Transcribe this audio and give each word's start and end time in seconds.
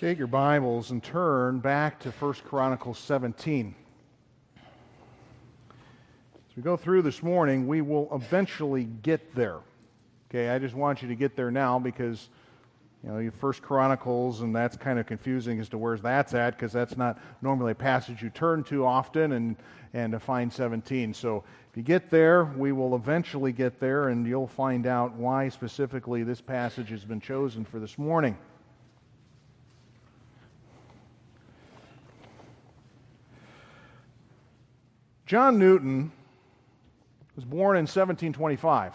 Take 0.00 0.16
your 0.16 0.28
Bibles 0.28 0.92
and 0.92 1.02
turn 1.02 1.58
back 1.58 2.00
to 2.00 2.10
1 2.10 2.32
Chronicles 2.46 2.98
17. 3.00 3.74
As 4.56 4.62
we 6.56 6.62
go 6.62 6.74
through 6.74 7.02
this 7.02 7.22
morning, 7.22 7.66
we 7.66 7.82
will 7.82 8.08
eventually 8.10 8.84
get 8.84 9.34
there. 9.34 9.58
Okay, 10.30 10.48
I 10.48 10.58
just 10.58 10.74
want 10.74 11.02
you 11.02 11.08
to 11.08 11.14
get 11.14 11.36
there 11.36 11.50
now 11.50 11.78
because 11.78 12.30
you 13.04 13.10
know, 13.10 13.18
your 13.18 13.30
First 13.30 13.60
Chronicles, 13.60 14.40
and 14.40 14.56
that's 14.56 14.74
kind 14.74 14.98
of 14.98 15.04
confusing 15.04 15.60
as 15.60 15.68
to 15.68 15.76
where 15.76 15.98
that's 15.98 16.32
at 16.32 16.56
because 16.56 16.72
that's 16.72 16.96
not 16.96 17.18
normally 17.42 17.72
a 17.72 17.74
passage 17.74 18.22
you 18.22 18.30
turn 18.30 18.64
to 18.64 18.86
often, 18.86 19.32
and 19.32 19.54
and 19.92 20.12
to 20.12 20.18
find 20.18 20.50
17. 20.50 21.12
So 21.12 21.44
if 21.70 21.76
you 21.76 21.82
get 21.82 22.08
there, 22.08 22.44
we 22.44 22.72
will 22.72 22.96
eventually 22.96 23.52
get 23.52 23.78
there, 23.78 24.08
and 24.08 24.26
you'll 24.26 24.46
find 24.46 24.86
out 24.86 25.12
why 25.16 25.50
specifically 25.50 26.22
this 26.22 26.40
passage 26.40 26.88
has 26.88 27.04
been 27.04 27.20
chosen 27.20 27.66
for 27.66 27.78
this 27.78 27.98
morning. 27.98 28.38
John 35.30 35.60
Newton 35.60 36.10
was 37.36 37.44
born 37.44 37.76
in 37.76 37.82
1725. 37.82 38.92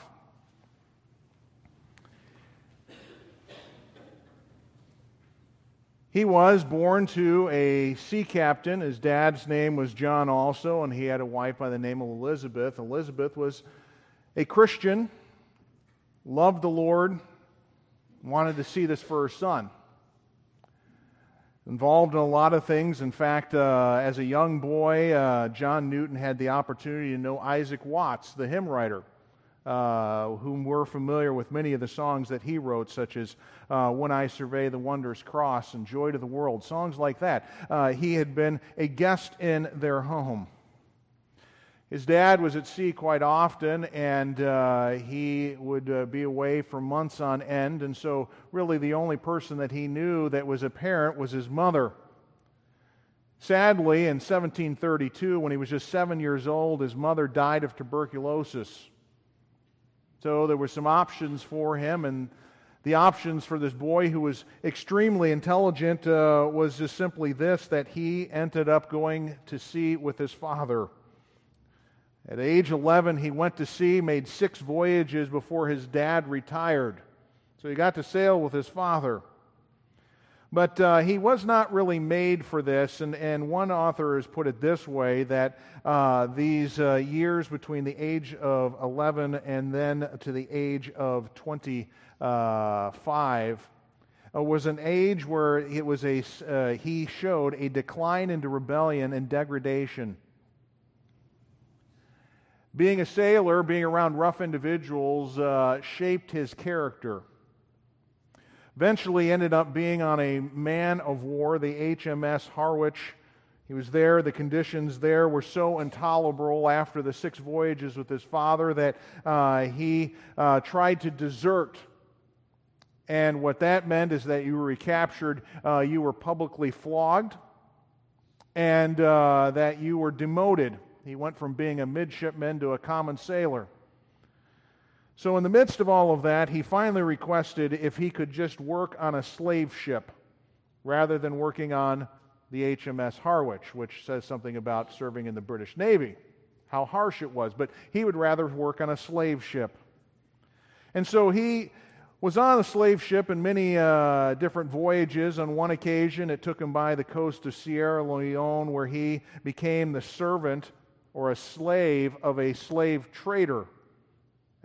He 6.10 6.26
was 6.26 6.66
born 6.66 7.08
to 7.08 7.48
a 7.48 7.94
sea 7.94 8.26
captain. 8.26 8.82
His 8.82 9.00
dad's 9.00 9.48
name 9.48 9.78
was 9.78 9.94
John 9.94 10.28
also, 10.28 10.84
and 10.84 10.92
he 10.92 11.06
had 11.06 11.22
a 11.22 11.26
wife 11.26 11.58
by 11.58 11.70
the 11.70 11.80
name 11.80 12.02
of 12.02 12.10
Elizabeth. 12.10 12.80
Elizabeth 12.80 13.38
was 13.38 13.64
a 14.36 14.44
Christian, 14.44 15.10
loved 16.26 16.64
the 16.64 16.68
Lord, 16.68 17.18
wanted 18.22 18.58
to 18.58 18.66
see 18.66 18.86
this 18.86 19.02
for 19.02 19.22
her 19.22 19.30
son 19.30 19.70
involved 21.68 22.14
in 22.14 22.20
a 22.20 22.26
lot 22.26 22.54
of 22.54 22.64
things. 22.66 23.02
In 23.02 23.12
fact, 23.12 23.54
uh, 23.54 24.00
as 24.02 24.20
a 24.20 24.24
young 24.24 24.60
boy, 24.60 25.14
uh, 25.14 25.48
John 25.50 25.90
Newton 25.90 26.16
had 26.16 26.38
the 26.38 26.50
opportunity 26.50 27.12
to 27.12 27.18
know 27.18 27.40
Isaac 27.40 27.84
Watts, 27.86 28.34
the 28.34 28.48
hymn 28.48 28.68
writer, 28.68 29.04
uh, 29.66 30.30
whom 30.36 30.64
we're 30.64 30.86
familiar 30.86 31.34
with 31.34 31.52
many 31.52 31.74
of 31.74 31.80
the 31.80 31.88
songs 31.88 32.30
that 32.30 32.44
he 32.44 32.60
wrote, 32.60 32.92
such 32.92 33.18
as 33.18 33.36
uh, 33.70 33.90
When 33.90 34.12
I 34.12 34.28
Survey 34.28 34.70
the 34.70 34.78
Wondrous 34.78 35.24
Cross 35.24 35.74
and 35.74 35.88
Joy 35.88 36.12
to 36.12 36.20
the 36.20 36.26
World, 36.28 36.64
songs 36.64 36.98
like 36.98 37.20
that. 37.20 37.50
Uh, 37.70 37.94
he 37.94 38.14
had 38.14 38.36
been 38.36 38.60
a 38.78 38.88
guest 38.88 39.34
in 39.40 39.68
their 39.74 40.02
home. 40.02 40.48
His 41.90 42.06
dad 42.06 42.42
was 42.42 42.56
at 42.56 42.66
sea 42.66 42.92
quite 42.92 43.22
often, 43.22 43.86
and 43.86 44.42
uh, 44.42 44.92
he 44.92 45.56
would 45.60 45.90
uh, 45.90 46.06
be 46.08 46.24
away 46.24 46.64
for 46.64 46.82
months 46.82 47.22
on 47.22 47.44
end. 47.44 47.84
And 47.84 47.96
so, 47.96 48.30
really, 48.52 48.80
the 48.80 48.96
only 48.96 49.18
person 49.18 49.58
that 49.58 49.72
he 49.72 49.88
knew 49.88 50.30
that 50.30 50.48
was 50.48 50.64
a 50.64 50.70
parent 50.70 51.16
was 51.16 51.30
his 51.30 51.48
mother. 51.48 51.94
Sadly, 53.38 54.08
in 54.08 54.16
1732, 54.16 55.40
when 55.40 55.52
he 55.52 55.58
was 55.58 55.70
just 55.70 55.90
seven 55.90 56.20
years 56.20 56.48
old, 56.48 56.82
his 56.82 56.96
mother 56.96 57.28
died 57.28 57.64
of 57.64 57.76
tuberculosis. 57.76 58.90
So, 60.24 60.48
there 60.48 60.58
were 60.58 60.68
some 60.68 60.88
options 60.88 61.44
for 61.44 61.78
him, 61.78 62.04
and 62.04 62.30
the 62.82 62.96
options 62.96 63.46
for 63.46 63.60
this 63.60 63.74
boy 63.74 64.10
who 64.10 64.22
was 64.22 64.44
extremely 64.64 65.32
intelligent 65.32 66.08
uh, 66.08 66.50
was 66.52 66.80
just 66.80 66.98
simply 66.98 67.32
this 67.32 67.68
that 67.68 67.90
he 67.90 68.28
ended 68.32 68.70
up 68.70 68.90
going 68.90 69.36
to 69.46 69.60
sea 69.60 69.96
with 69.98 70.18
his 70.18 70.32
father. 70.32 70.88
At 72.28 72.40
age 72.40 72.72
11, 72.72 73.18
he 73.18 73.30
went 73.30 73.58
to 73.58 73.68
sea, 73.68 74.02
made 74.02 74.28
six 74.28 74.58
voyages 74.58 75.30
before 75.30 75.68
his 75.68 75.86
dad 75.86 76.28
retired. 76.28 77.00
So 77.62 77.70
he 77.70 77.76
got 77.76 77.96
to 77.96 78.04
sail 78.04 78.42
with 78.42 78.52
his 78.52 78.68
father. 78.68 79.22
But 80.52 80.80
uh, 80.80 81.00
he 81.00 81.18
was 81.18 81.46
not 81.46 81.74
really 81.74 82.00
made 82.00 82.46
for 82.46 82.62
this, 82.62 83.02
and, 83.02 83.14
and 83.14 83.50
one 83.50 83.72
author 83.72 84.16
has 84.16 84.26
put 84.26 84.48
it 84.48 84.62
this 84.62 84.88
way 84.88 85.24
that 85.24 85.60
uh, 85.84 86.28
these 86.28 86.80
uh, 86.80 86.96
years 86.96 87.48
between 87.48 87.84
the 87.84 87.96
age 87.96 88.34
of 88.36 88.76
11 88.82 89.36
and 89.46 89.74
then 89.74 90.08
to 90.22 90.32
the 90.32 90.48
age 90.50 90.90
of 90.92 91.34
25 91.36 91.88
uh, 92.22 94.42
was 94.42 94.66
an 94.66 94.80
age 94.82 95.26
where 95.26 95.60
it 95.60 95.86
was 95.86 96.06
a, 96.06 96.24
uh, 96.48 96.74
he 96.74 97.06
showed 97.06 97.54
a 97.56 97.70
decline 97.70 98.30
into 98.30 98.50
rebellion 98.50 99.14
and 99.14 99.30
degradation 99.30 100.16
being 102.76 103.02
a 103.02 103.06
sailor, 103.06 103.64
being 103.64 103.84
around 103.84 104.16
rough 104.16 104.42
individuals, 104.42 105.40
uh, 105.40 105.80
shaped 105.82 106.32
his 106.32 106.54
character. 106.54 107.24
Eventually 108.76 109.32
ended 109.32 109.54
up 109.54 109.74
being 109.74 110.02
on 110.02 110.20
a 110.20 110.40
man 110.40 111.00
of 111.00 111.24
war, 111.24 111.58
the 111.58 111.74
HMS 111.96 112.50
Harwich. 112.50 113.14
He 113.70 113.74
was 113.74 113.90
there. 113.90 114.22
The 114.22 114.32
conditions 114.32 115.00
there 115.00 115.30
were 115.30 115.42
so 115.42 115.80
intolerable 115.80 116.70
after 116.70 117.02
the 117.02 117.14
six 117.14 117.40
voyages 117.40 117.96
with 117.96 118.10
his 118.10 118.22
father 118.22 118.74
that 118.74 118.98
uh, 119.26 119.64
he 119.68 120.16
uh, 120.38 120.60
tried 120.60 121.02
to 121.02 121.12
desert. 121.12 121.78
And 123.08 123.42
what 123.42 123.60
that 123.60 123.88
meant 123.88 124.12
is 124.12 124.26
that 124.26 124.46
you 124.46 124.56
were 124.58 124.66
recaptured, 124.66 125.44
uh, 125.64 125.80
you 125.80 126.02
were 126.02 126.14
publicly 126.14 126.72
flogged, 126.72 127.36
and 128.56 129.00
uh, 129.00 129.52
that 129.52 129.80
you 129.80 129.98
were 129.98 130.12
demoted. 130.12 130.78
He 131.06 131.16
went 131.16 131.38
from 131.38 131.54
being 131.54 131.82
a 131.82 131.86
midshipman 131.86 132.60
to 132.62 132.74
a 132.74 132.80
common 132.80 133.16
sailor. 133.16 133.68
So, 135.16 135.38
in 135.38 135.44
the 135.44 135.50
midst 135.50 135.80
of 135.80 135.88
all 135.88 136.12
of 136.12 136.24
that, 136.24 136.50
he 136.50 136.64
finally 136.64 137.04
requested 137.04 137.74
if 137.74 137.96
he 137.96 138.10
could 138.10 138.32
just 138.32 138.60
work 138.60 138.96
on 139.00 139.14
a 139.14 139.22
slave 139.22 139.74
ship 139.74 140.12
rather 140.84 141.20
than 141.20 141.38
working 141.38 141.74
on 141.74 142.08
the 142.50 142.76
HMS 142.76 143.20
Harwich, 143.20 143.74
which 143.76 144.04
says 144.06 144.26
something 144.26 144.58
about 144.58 144.92
serving 144.92 145.28
in 145.28 145.36
the 145.36 145.42
British 145.42 145.78
Navy, 145.78 146.16
how 146.68 146.86
harsh 146.86 147.22
it 147.22 147.32
was. 147.32 147.54
But 147.54 147.70
he 147.92 148.04
would 148.04 148.16
rather 148.16 148.48
work 148.48 148.82
on 148.82 148.90
a 148.90 148.98
slave 148.98 149.44
ship. 149.44 149.78
And 150.96 151.06
so 151.06 151.30
he 151.30 151.72
was 152.20 152.36
on 152.36 152.60
a 152.60 152.64
slave 152.64 153.04
ship 153.04 153.30
in 153.30 153.44
many 153.44 153.78
uh, 153.78 154.34
different 154.34 154.72
voyages. 154.72 155.38
On 155.38 155.56
one 155.56 155.70
occasion, 155.70 156.32
it 156.32 156.42
took 156.42 156.60
him 156.60 156.74
by 156.74 156.96
the 156.96 157.04
coast 157.04 157.46
of 157.46 157.54
Sierra 157.54 158.04
Leone, 158.04 158.74
where 158.74 158.88
he 158.88 159.22
became 159.44 159.92
the 159.92 160.02
servant 160.02 160.72
or 161.16 161.32
a 161.32 161.36
slave 161.36 162.14
of 162.22 162.40
a 162.40 162.54
slave 162.54 163.10
trader, 163.14 163.66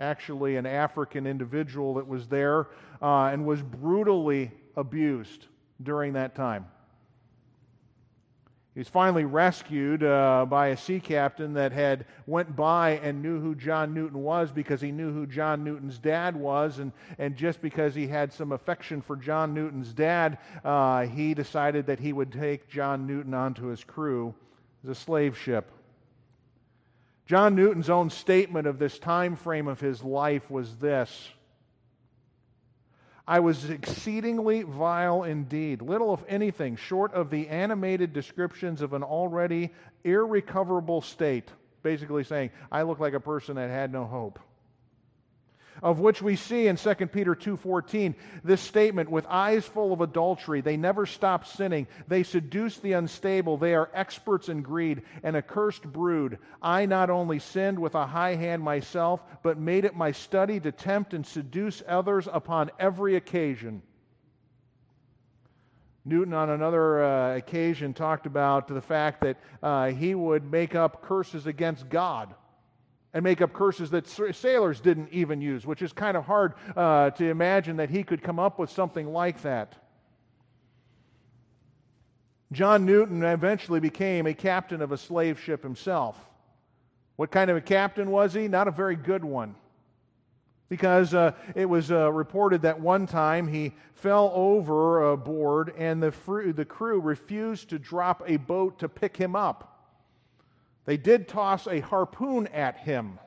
actually, 0.01 0.57
an 0.57 0.67
African 0.67 1.25
individual 1.25 1.95
that 1.95 2.07
was 2.07 2.27
there 2.27 2.67
uh, 3.01 3.27
and 3.27 3.47
was 3.47 3.63
brutally 3.63 4.51
abused 4.77 5.47
during 5.81 6.13
that 6.15 6.35
time. 6.35 6.67
He 8.75 8.81
was 8.81 8.89
finally 8.89 9.25
rescued 9.25 10.03
uh, 10.03 10.45
by 10.49 10.69
a 10.69 10.77
sea 10.77 10.99
captain 10.99 11.55
that 11.55 11.71
had 11.71 12.07
went 12.27 12.57
by 12.57 12.99
and 13.03 13.23
knew 13.23 13.41
who 13.41 13.55
John 13.55 13.95
Newton 13.95 14.21
was 14.23 14.51
because 14.51 14.81
he 14.81 14.91
knew 14.91 15.13
who 15.13 15.27
John 15.27 15.63
Newton's 15.63 15.99
dad 15.99 16.35
was, 16.35 16.81
and, 16.81 16.91
and 17.19 17.37
just 17.37 17.63
because 17.63 17.95
he 17.95 18.09
had 18.09 18.33
some 18.33 18.51
affection 18.51 19.01
for 19.01 19.15
John 19.15 19.55
Newton's 19.55 19.93
dad, 19.93 20.39
uh, 20.65 21.07
he 21.07 21.33
decided 21.33 21.87
that 21.87 22.01
he 22.01 22.13
would 22.13 22.33
take 22.33 22.69
John 22.69 23.07
Newton 23.07 23.35
onto 23.35 23.67
his 23.67 23.85
crew 23.85 24.35
as 24.83 24.91
a 24.91 24.95
slave 24.97 25.39
ship. 25.39 25.71
John 27.31 27.55
Newton's 27.55 27.89
own 27.89 28.11
statement 28.11 28.67
of 28.67 28.81
this 28.81 28.99
time 28.99 29.37
frame 29.37 29.69
of 29.69 29.79
his 29.79 30.03
life 30.03 30.51
was 30.51 30.75
this 30.79 31.31
I 33.25 33.39
was 33.39 33.71
exceedingly 33.71 34.63
vile 34.63 35.23
indeed, 35.23 35.81
little 35.81 36.13
if 36.13 36.25
anything 36.27 36.75
short 36.75 37.15
of 37.15 37.31
the 37.31 37.47
animated 37.47 38.13
descriptions 38.13 38.83
of 38.83 38.95
an 38.95 39.05
already 39.05 39.71
irrecoverable 40.03 41.03
state. 41.03 41.49
Basically 41.85 42.25
saying, 42.25 42.51
I 42.73 42.83
look 42.83 42.99
like 42.99 43.15
a 43.15 43.21
person 43.21 43.55
that 43.55 43.71
had 43.71 43.93
no 43.93 44.07
hope 44.07 44.41
of 45.83 46.01
which 46.01 46.23
we 46.23 46.37
see 46.37 46.67
in 46.67 46.77
2 46.77 47.13
Peter 47.13 47.35
2:14 47.35 48.15
this 48.45 48.61
statement 48.61 49.11
with 49.11 49.27
eyes 49.27 49.67
full 49.67 49.93
of 49.93 50.01
adultery 50.01 50.61
they 50.61 50.77
never 50.77 51.07
stop 51.07 51.47
sinning. 51.47 51.87
They 52.09 52.23
seduce 52.23 52.79
the 52.79 52.93
unstable. 52.93 53.57
They 53.57 53.75
are 53.75 53.91
experts 53.95 54.49
in 54.49 54.63
greed 54.63 55.03
an 55.23 55.37
accursed 55.37 55.85
brood. 55.85 56.39
I 56.63 56.87
not 56.87 57.11
only 57.11 57.39
sinned 57.39 57.79
with 57.79 57.95
a 57.95 58.07
high 58.07 58.35
hand 58.35 58.63
myself 58.63 59.23
but 59.43 59.59
made 59.59 59.85
it 59.85 59.97
my 59.97 60.13
study 60.13 60.61
to 60.61 60.73
tempt 60.73 61.15
and 61.15 61.27
seduce 61.27 61.83
others 61.87 62.29
upon 62.31 62.71
every 62.79 63.17
occasion. 63.17 63.83
Newton, 66.05 66.33
on 66.33 66.49
another 66.49 67.05
uh, 67.05 67.37
occasion, 67.37 67.93
talked 67.93 68.25
about 68.27 68.69
the 68.69 68.81
fact 68.81 69.21
that 69.21 69.37
uh, 69.63 69.89
he 69.91 70.15
would 70.15 70.51
make 70.51 70.75
up 70.75 71.03
curses 71.03 71.47
against 71.47 71.91
God 71.91 72.35
and 73.13 73.25
make 73.25 73.41
up 73.43 73.53
curses 73.53 73.91
that 73.91 74.07
sailors 74.07 74.81
didn't 74.81 75.09
even 75.13 75.41
use, 75.41 75.67
which 75.67 75.83
is 75.83 75.93
kind 75.93 76.17
of 76.17 76.25
hard 76.25 76.55
uh, 76.77 77.11
to 77.11 77.29
imagine 77.29 77.77
that 77.79 77.91
he 77.91 78.05
could 78.05 78.23
come 78.23 78.39
up 78.39 78.59
with 78.59 78.71
something 78.71 79.13
like 79.13 79.43
that. 79.43 79.75
John 82.53 82.85
Newton 82.85 83.23
eventually 83.23 83.81
became 83.81 84.27
a 84.27 84.35
captain 84.35 84.83
of 84.83 84.93
a 84.93 84.97
slave 84.97 85.41
ship 85.41 85.63
himself. 85.63 86.17
What 87.17 87.31
kind 87.31 87.51
of 87.51 87.57
a 87.57 87.61
captain 87.61 88.11
was 88.11 88.33
he? 88.33 88.49
Not 88.49 88.69
a 88.69 88.73
very 88.73 88.97
good 88.97 89.25
one. 89.25 89.55
because 90.71 91.15
uh, 91.15 91.33
it 91.57 91.69
was 91.69 91.91
uh, 91.91 92.11
reported 92.13 92.63
that 92.63 92.81
one 92.81 93.07
time 93.07 93.49
he 93.49 93.73
fell 93.95 94.33
over 94.35 95.11
a 95.11 95.17
board 95.17 95.75
and 95.77 96.03
the, 96.03 96.13
fr- 96.13 96.53
the 96.53 96.65
crew 96.65 97.01
refused 97.01 97.69
to 97.69 97.79
drop 97.79 98.23
a 98.27 98.37
boat 98.37 98.79
to 98.79 98.89
pick 98.89 99.17
him 99.17 99.37
up. 99.37 99.70
They 100.91 100.97
did 100.97 101.29
toss 101.29 101.69
a 101.69 101.79
harpoon 101.79 102.49
at 102.49 102.79
him, 102.79 103.21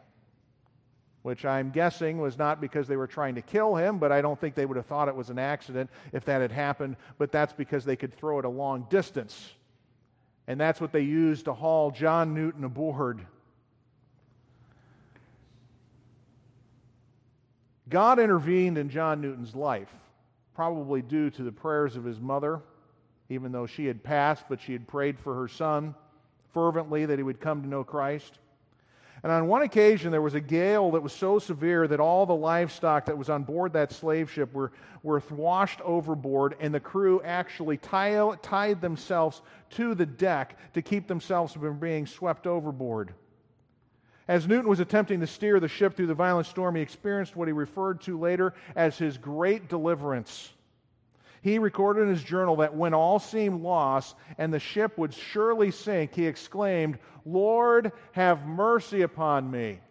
which 1.21 1.45
I'm 1.45 1.69
guessing 1.71 2.19
was 2.19 2.37
not 2.37 2.59
because 2.59 2.89
they 2.89 2.97
were 2.97 3.07
trying 3.07 3.35
to 3.35 3.41
kill 3.41 3.77
him, 3.77 3.99
but 3.99 4.11
I 4.11 4.21
don't 4.21 4.37
think 4.37 4.53
they 4.53 4.65
would 4.65 4.75
have 4.75 4.85
thought 4.85 5.07
it 5.07 5.15
was 5.15 5.29
an 5.29 5.39
accident 5.39 5.89
if 6.11 6.25
that 6.25 6.41
had 6.41 6.51
happened, 6.51 6.97
but 7.17 7.31
that's 7.31 7.53
because 7.53 7.85
they 7.85 7.95
could 7.95 8.13
throw 8.13 8.37
it 8.37 8.43
a 8.43 8.49
long 8.49 8.85
distance. 8.89 9.53
And 10.45 10.59
that's 10.59 10.81
what 10.81 10.91
they 10.91 11.03
used 11.03 11.45
to 11.45 11.53
haul 11.53 11.91
John 11.91 12.33
Newton 12.33 12.65
aboard. 12.65 13.25
God 17.87 18.19
intervened 18.19 18.77
in 18.77 18.89
John 18.89 19.21
Newton's 19.21 19.55
life, 19.55 19.95
probably 20.53 21.01
due 21.01 21.29
to 21.29 21.43
the 21.43 21.51
prayers 21.53 21.95
of 21.95 22.03
his 22.03 22.19
mother, 22.19 22.59
even 23.29 23.53
though 23.53 23.67
she 23.67 23.85
had 23.85 24.03
passed, 24.03 24.43
but 24.49 24.59
she 24.59 24.73
had 24.73 24.85
prayed 24.85 25.17
for 25.17 25.33
her 25.35 25.47
son 25.47 25.95
fervently 26.53 27.05
that 27.05 27.19
he 27.19 27.23
would 27.23 27.41
come 27.41 27.61
to 27.61 27.67
know 27.67 27.83
Christ. 27.83 28.39
And 29.23 29.31
on 29.31 29.47
one 29.47 29.61
occasion, 29.61 30.11
there 30.11 30.21
was 30.21 30.33
a 30.33 30.41
gale 30.41 30.91
that 30.91 31.01
was 31.01 31.13
so 31.13 31.39
severe 31.39 31.87
that 31.87 32.01
all 32.01 32.25
the 32.25 32.35
livestock 32.35 33.05
that 33.05 33.17
was 33.17 33.29
on 33.29 33.43
board 33.43 33.71
that 33.73 33.93
slave 33.93 34.29
ship 34.29 34.53
were, 34.53 34.73
were 35.01 35.23
washed 35.29 35.79
overboard, 35.81 36.55
and 36.59 36.73
the 36.73 36.79
crew 36.81 37.21
actually 37.23 37.77
tie, 37.77 38.35
tied 38.41 38.81
themselves 38.81 39.41
to 39.71 39.95
the 39.95 40.05
deck 40.05 40.57
to 40.73 40.81
keep 40.81 41.07
themselves 41.07 41.53
from 41.53 41.79
being 41.79 42.05
swept 42.05 42.45
overboard. 42.45 43.13
As 44.27 44.47
Newton 44.47 44.69
was 44.69 44.81
attempting 44.81 45.21
to 45.21 45.27
steer 45.27 45.59
the 45.61 45.69
ship 45.69 45.95
through 45.95 46.07
the 46.07 46.13
violent 46.13 46.47
storm, 46.47 46.75
he 46.75 46.81
experienced 46.81 47.35
what 47.35 47.47
he 47.47 47.53
referred 47.53 48.01
to 48.01 48.19
later 48.19 48.53
as 48.75 48.97
his 48.97 49.17
great 49.17 49.69
deliverance. 49.69 50.51
He 51.43 51.59
recorded 51.59 52.03
in 52.03 52.09
his 52.09 52.23
journal 52.23 52.55
that 52.57 52.73
when 52.73 52.93
all 52.93 53.19
seemed 53.19 53.61
lost 53.61 54.15
and 54.37 54.53
the 54.53 54.59
ship 54.59 54.97
would 54.97 55.13
surely 55.13 55.71
sink, 55.71 56.15
he 56.15 56.25
exclaimed, 56.25 56.97
Lord, 57.25 57.91
have 58.13 58.47
mercy 58.47 59.01
upon 59.01 59.51
me. 59.51 59.81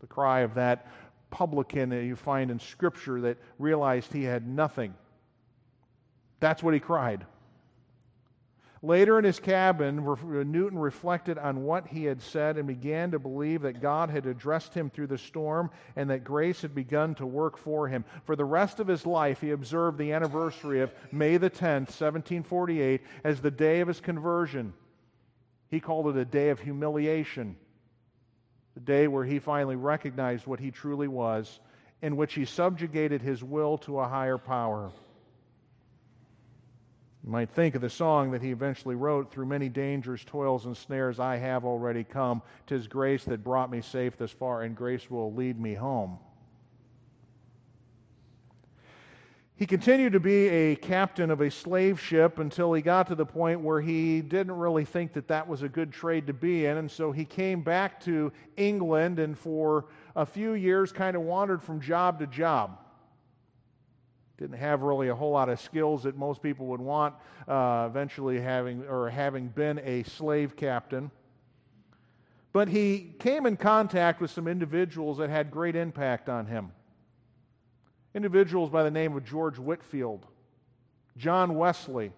The 0.00 0.06
cry 0.06 0.40
of 0.40 0.54
that 0.54 0.86
publican 1.28 1.90
that 1.90 2.04
you 2.04 2.16
find 2.16 2.50
in 2.50 2.58
Scripture 2.58 3.20
that 3.20 3.36
realized 3.58 4.10
he 4.10 4.24
had 4.24 4.48
nothing. 4.48 4.94
That's 6.40 6.62
what 6.62 6.72
he 6.72 6.80
cried. 6.80 7.26
Later 8.82 9.18
in 9.18 9.24
his 9.24 9.38
cabin, 9.38 9.98
uh, 9.98 10.14
Newton 10.24 10.78
reflected 10.78 11.36
on 11.36 11.64
what 11.64 11.86
he 11.86 12.04
had 12.04 12.22
said 12.22 12.56
and 12.56 12.66
began 12.66 13.10
to 13.10 13.18
believe 13.18 13.60
that 13.62 13.82
God 13.82 14.08
had 14.08 14.24
addressed 14.24 14.72
him 14.72 14.88
through 14.88 15.08
the 15.08 15.18
storm 15.18 15.70
and 15.96 16.08
that 16.08 16.24
grace 16.24 16.62
had 16.62 16.74
begun 16.74 17.14
to 17.16 17.26
work 17.26 17.58
for 17.58 17.88
him. 17.88 18.06
For 18.24 18.36
the 18.36 18.44
rest 18.46 18.80
of 18.80 18.86
his 18.86 19.04
life, 19.04 19.42
he 19.42 19.50
observed 19.50 19.98
the 19.98 20.12
anniversary 20.12 20.80
of 20.80 20.94
May 21.12 21.36
the 21.36 21.50
10th, 21.50 21.90
1748, 21.92 23.02
as 23.22 23.42
the 23.42 23.50
day 23.50 23.80
of 23.80 23.88
his 23.88 24.00
conversion. 24.00 24.72
He 25.68 25.78
called 25.78 26.08
it 26.08 26.16
a 26.16 26.24
day 26.24 26.48
of 26.48 26.58
humiliation, 26.58 27.56
the 28.72 28.80
day 28.80 29.08
where 29.08 29.26
he 29.26 29.40
finally 29.40 29.76
recognized 29.76 30.46
what 30.46 30.58
he 30.58 30.70
truly 30.70 31.06
was, 31.06 31.60
in 32.00 32.16
which 32.16 32.32
he 32.32 32.46
subjugated 32.46 33.20
his 33.20 33.44
will 33.44 33.76
to 33.78 34.00
a 34.00 34.08
higher 34.08 34.38
power. 34.38 34.90
You 37.24 37.30
might 37.30 37.50
think 37.50 37.74
of 37.74 37.82
the 37.82 37.90
song 37.90 38.30
that 38.30 38.40
he 38.40 38.50
eventually 38.50 38.94
wrote 38.94 39.30
Through 39.30 39.46
many 39.46 39.68
dangers, 39.68 40.24
toils, 40.24 40.66
and 40.66 40.76
snares, 40.76 41.20
I 41.20 41.36
have 41.36 41.64
already 41.64 42.02
come. 42.02 42.42
Tis 42.66 42.86
grace 42.86 43.24
that 43.24 43.44
brought 43.44 43.70
me 43.70 43.82
safe 43.82 44.16
this 44.16 44.30
far, 44.30 44.62
and 44.62 44.74
grace 44.74 45.10
will 45.10 45.32
lead 45.34 45.60
me 45.60 45.74
home. 45.74 46.18
He 49.54 49.66
continued 49.66 50.14
to 50.14 50.20
be 50.20 50.48
a 50.48 50.76
captain 50.76 51.30
of 51.30 51.42
a 51.42 51.50
slave 51.50 52.00
ship 52.00 52.38
until 52.38 52.72
he 52.72 52.80
got 52.80 53.06
to 53.08 53.14
the 53.14 53.26
point 53.26 53.60
where 53.60 53.82
he 53.82 54.22
didn't 54.22 54.56
really 54.56 54.86
think 54.86 55.12
that 55.12 55.28
that 55.28 55.46
was 55.46 55.62
a 55.62 55.68
good 55.68 55.92
trade 55.92 56.26
to 56.28 56.32
be 56.32 56.64
in. 56.64 56.78
And 56.78 56.90
so 56.90 57.12
he 57.12 57.26
came 57.26 57.60
back 57.60 58.00
to 58.04 58.32
England 58.56 59.18
and 59.18 59.38
for 59.38 59.84
a 60.16 60.24
few 60.24 60.54
years 60.54 60.92
kind 60.92 61.14
of 61.14 61.20
wandered 61.20 61.62
from 61.62 61.78
job 61.78 62.18
to 62.20 62.26
job 62.26 62.78
didn't 64.40 64.56
have 64.56 64.80
really 64.80 65.08
a 65.08 65.14
whole 65.14 65.32
lot 65.32 65.50
of 65.50 65.60
skills 65.60 66.04
that 66.04 66.16
most 66.16 66.42
people 66.42 66.64
would 66.66 66.80
want 66.80 67.14
uh, 67.46 67.86
eventually 67.88 68.40
having 68.40 68.82
or 68.86 69.10
having 69.10 69.48
been 69.48 69.78
a 69.84 70.02
slave 70.04 70.56
captain. 70.56 71.10
But 72.54 72.68
he 72.68 73.14
came 73.18 73.44
in 73.44 73.58
contact 73.58 74.18
with 74.18 74.30
some 74.30 74.48
individuals 74.48 75.18
that 75.18 75.28
had 75.28 75.50
great 75.50 75.76
impact 75.76 76.30
on 76.30 76.46
him. 76.46 76.72
Individuals 78.14 78.70
by 78.70 78.82
the 78.82 78.90
name 78.90 79.14
of 79.14 79.24
George 79.24 79.58
Whitefield 79.58 80.26
John 81.18 81.54
Wesley. 81.56 82.12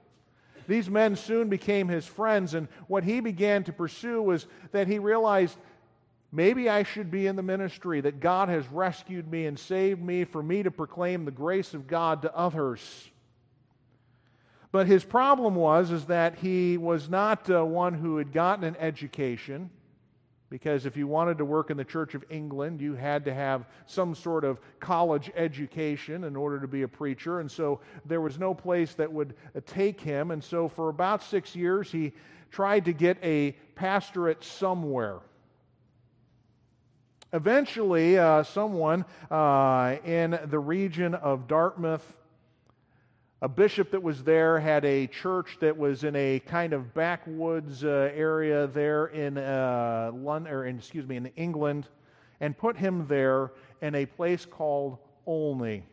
These 0.68 0.88
men 0.88 1.16
soon 1.16 1.48
became 1.48 1.88
his 1.88 2.06
friends 2.06 2.54
and 2.54 2.68
what 2.86 3.02
he 3.02 3.18
began 3.18 3.64
to 3.64 3.72
pursue 3.72 4.22
was 4.22 4.46
that 4.70 4.86
he 4.86 5.00
realized 5.00 5.58
Maybe 6.34 6.70
I 6.70 6.82
should 6.82 7.10
be 7.10 7.26
in 7.26 7.36
the 7.36 7.42
ministry 7.42 8.00
that 8.00 8.20
God 8.20 8.48
has 8.48 8.66
rescued 8.68 9.30
me 9.30 9.44
and 9.44 9.58
saved 9.58 10.02
me 10.02 10.24
for 10.24 10.42
me 10.42 10.62
to 10.62 10.70
proclaim 10.70 11.26
the 11.26 11.30
grace 11.30 11.74
of 11.74 11.86
God 11.86 12.22
to 12.22 12.34
others. 12.34 13.10
But 14.72 14.86
his 14.86 15.04
problem 15.04 15.54
was 15.54 15.90
is 15.90 16.06
that 16.06 16.38
he 16.38 16.78
was 16.78 17.10
not 17.10 17.50
uh, 17.50 17.62
one 17.62 17.92
who 17.92 18.16
had 18.16 18.32
gotten 18.32 18.64
an 18.64 18.76
education 18.76 19.68
because 20.48 20.84
if 20.84 20.98
you 20.98 21.06
wanted 21.06 21.38
to 21.38 21.46
work 21.46 21.70
in 21.70 21.78
the 21.78 21.84
Church 21.84 22.14
of 22.14 22.24
England, 22.28 22.80
you 22.80 22.94
had 22.94 23.24
to 23.24 23.32
have 23.32 23.64
some 23.86 24.14
sort 24.14 24.44
of 24.44 24.60
college 24.80 25.30
education 25.34 26.24
in 26.24 26.36
order 26.36 26.60
to 26.60 26.68
be 26.68 26.82
a 26.82 26.88
preacher. 26.88 27.40
And 27.40 27.50
so 27.50 27.80
there 28.04 28.20
was 28.20 28.38
no 28.38 28.52
place 28.52 28.92
that 28.94 29.10
would 29.10 29.34
uh, 29.56 29.60
take 29.64 29.98
him. 29.98 30.30
And 30.30 30.44
so 30.44 30.68
for 30.68 30.90
about 30.90 31.22
six 31.22 31.56
years, 31.56 31.90
he 31.90 32.12
tried 32.50 32.84
to 32.84 32.92
get 32.92 33.16
a 33.22 33.52
pastorate 33.76 34.44
somewhere. 34.44 35.20
Eventually, 37.34 38.18
uh, 38.18 38.42
someone 38.42 39.06
uh, 39.30 39.96
in 40.04 40.38
the 40.50 40.58
region 40.58 41.14
of 41.14 41.48
Dartmouth, 41.48 42.14
a 43.40 43.48
bishop 43.48 43.90
that 43.92 44.02
was 44.02 44.22
there, 44.22 44.60
had 44.60 44.84
a 44.84 45.06
church 45.06 45.56
that 45.60 45.74
was 45.74 46.04
in 46.04 46.14
a 46.14 46.40
kind 46.40 46.74
of 46.74 46.92
backwoods 46.92 47.84
uh, 47.84 48.10
area 48.14 48.66
there 48.66 49.06
in 49.06 49.38
uh, 49.38 50.10
London, 50.14 50.52
or 50.52 50.66
in, 50.66 50.76
excuse 50.76 51.06
me, 51.06 51.16
in 51.16 51.26
England, 51.36 51.88
and 52.40 52.56
put 52.56 52.76
him 52.76 53.06
there 53.08 53.52
in 53.80 53.94
a 53.94 54.04
place 54.04 54.44
called 54.44 54.98
Olney. 55.24 55.84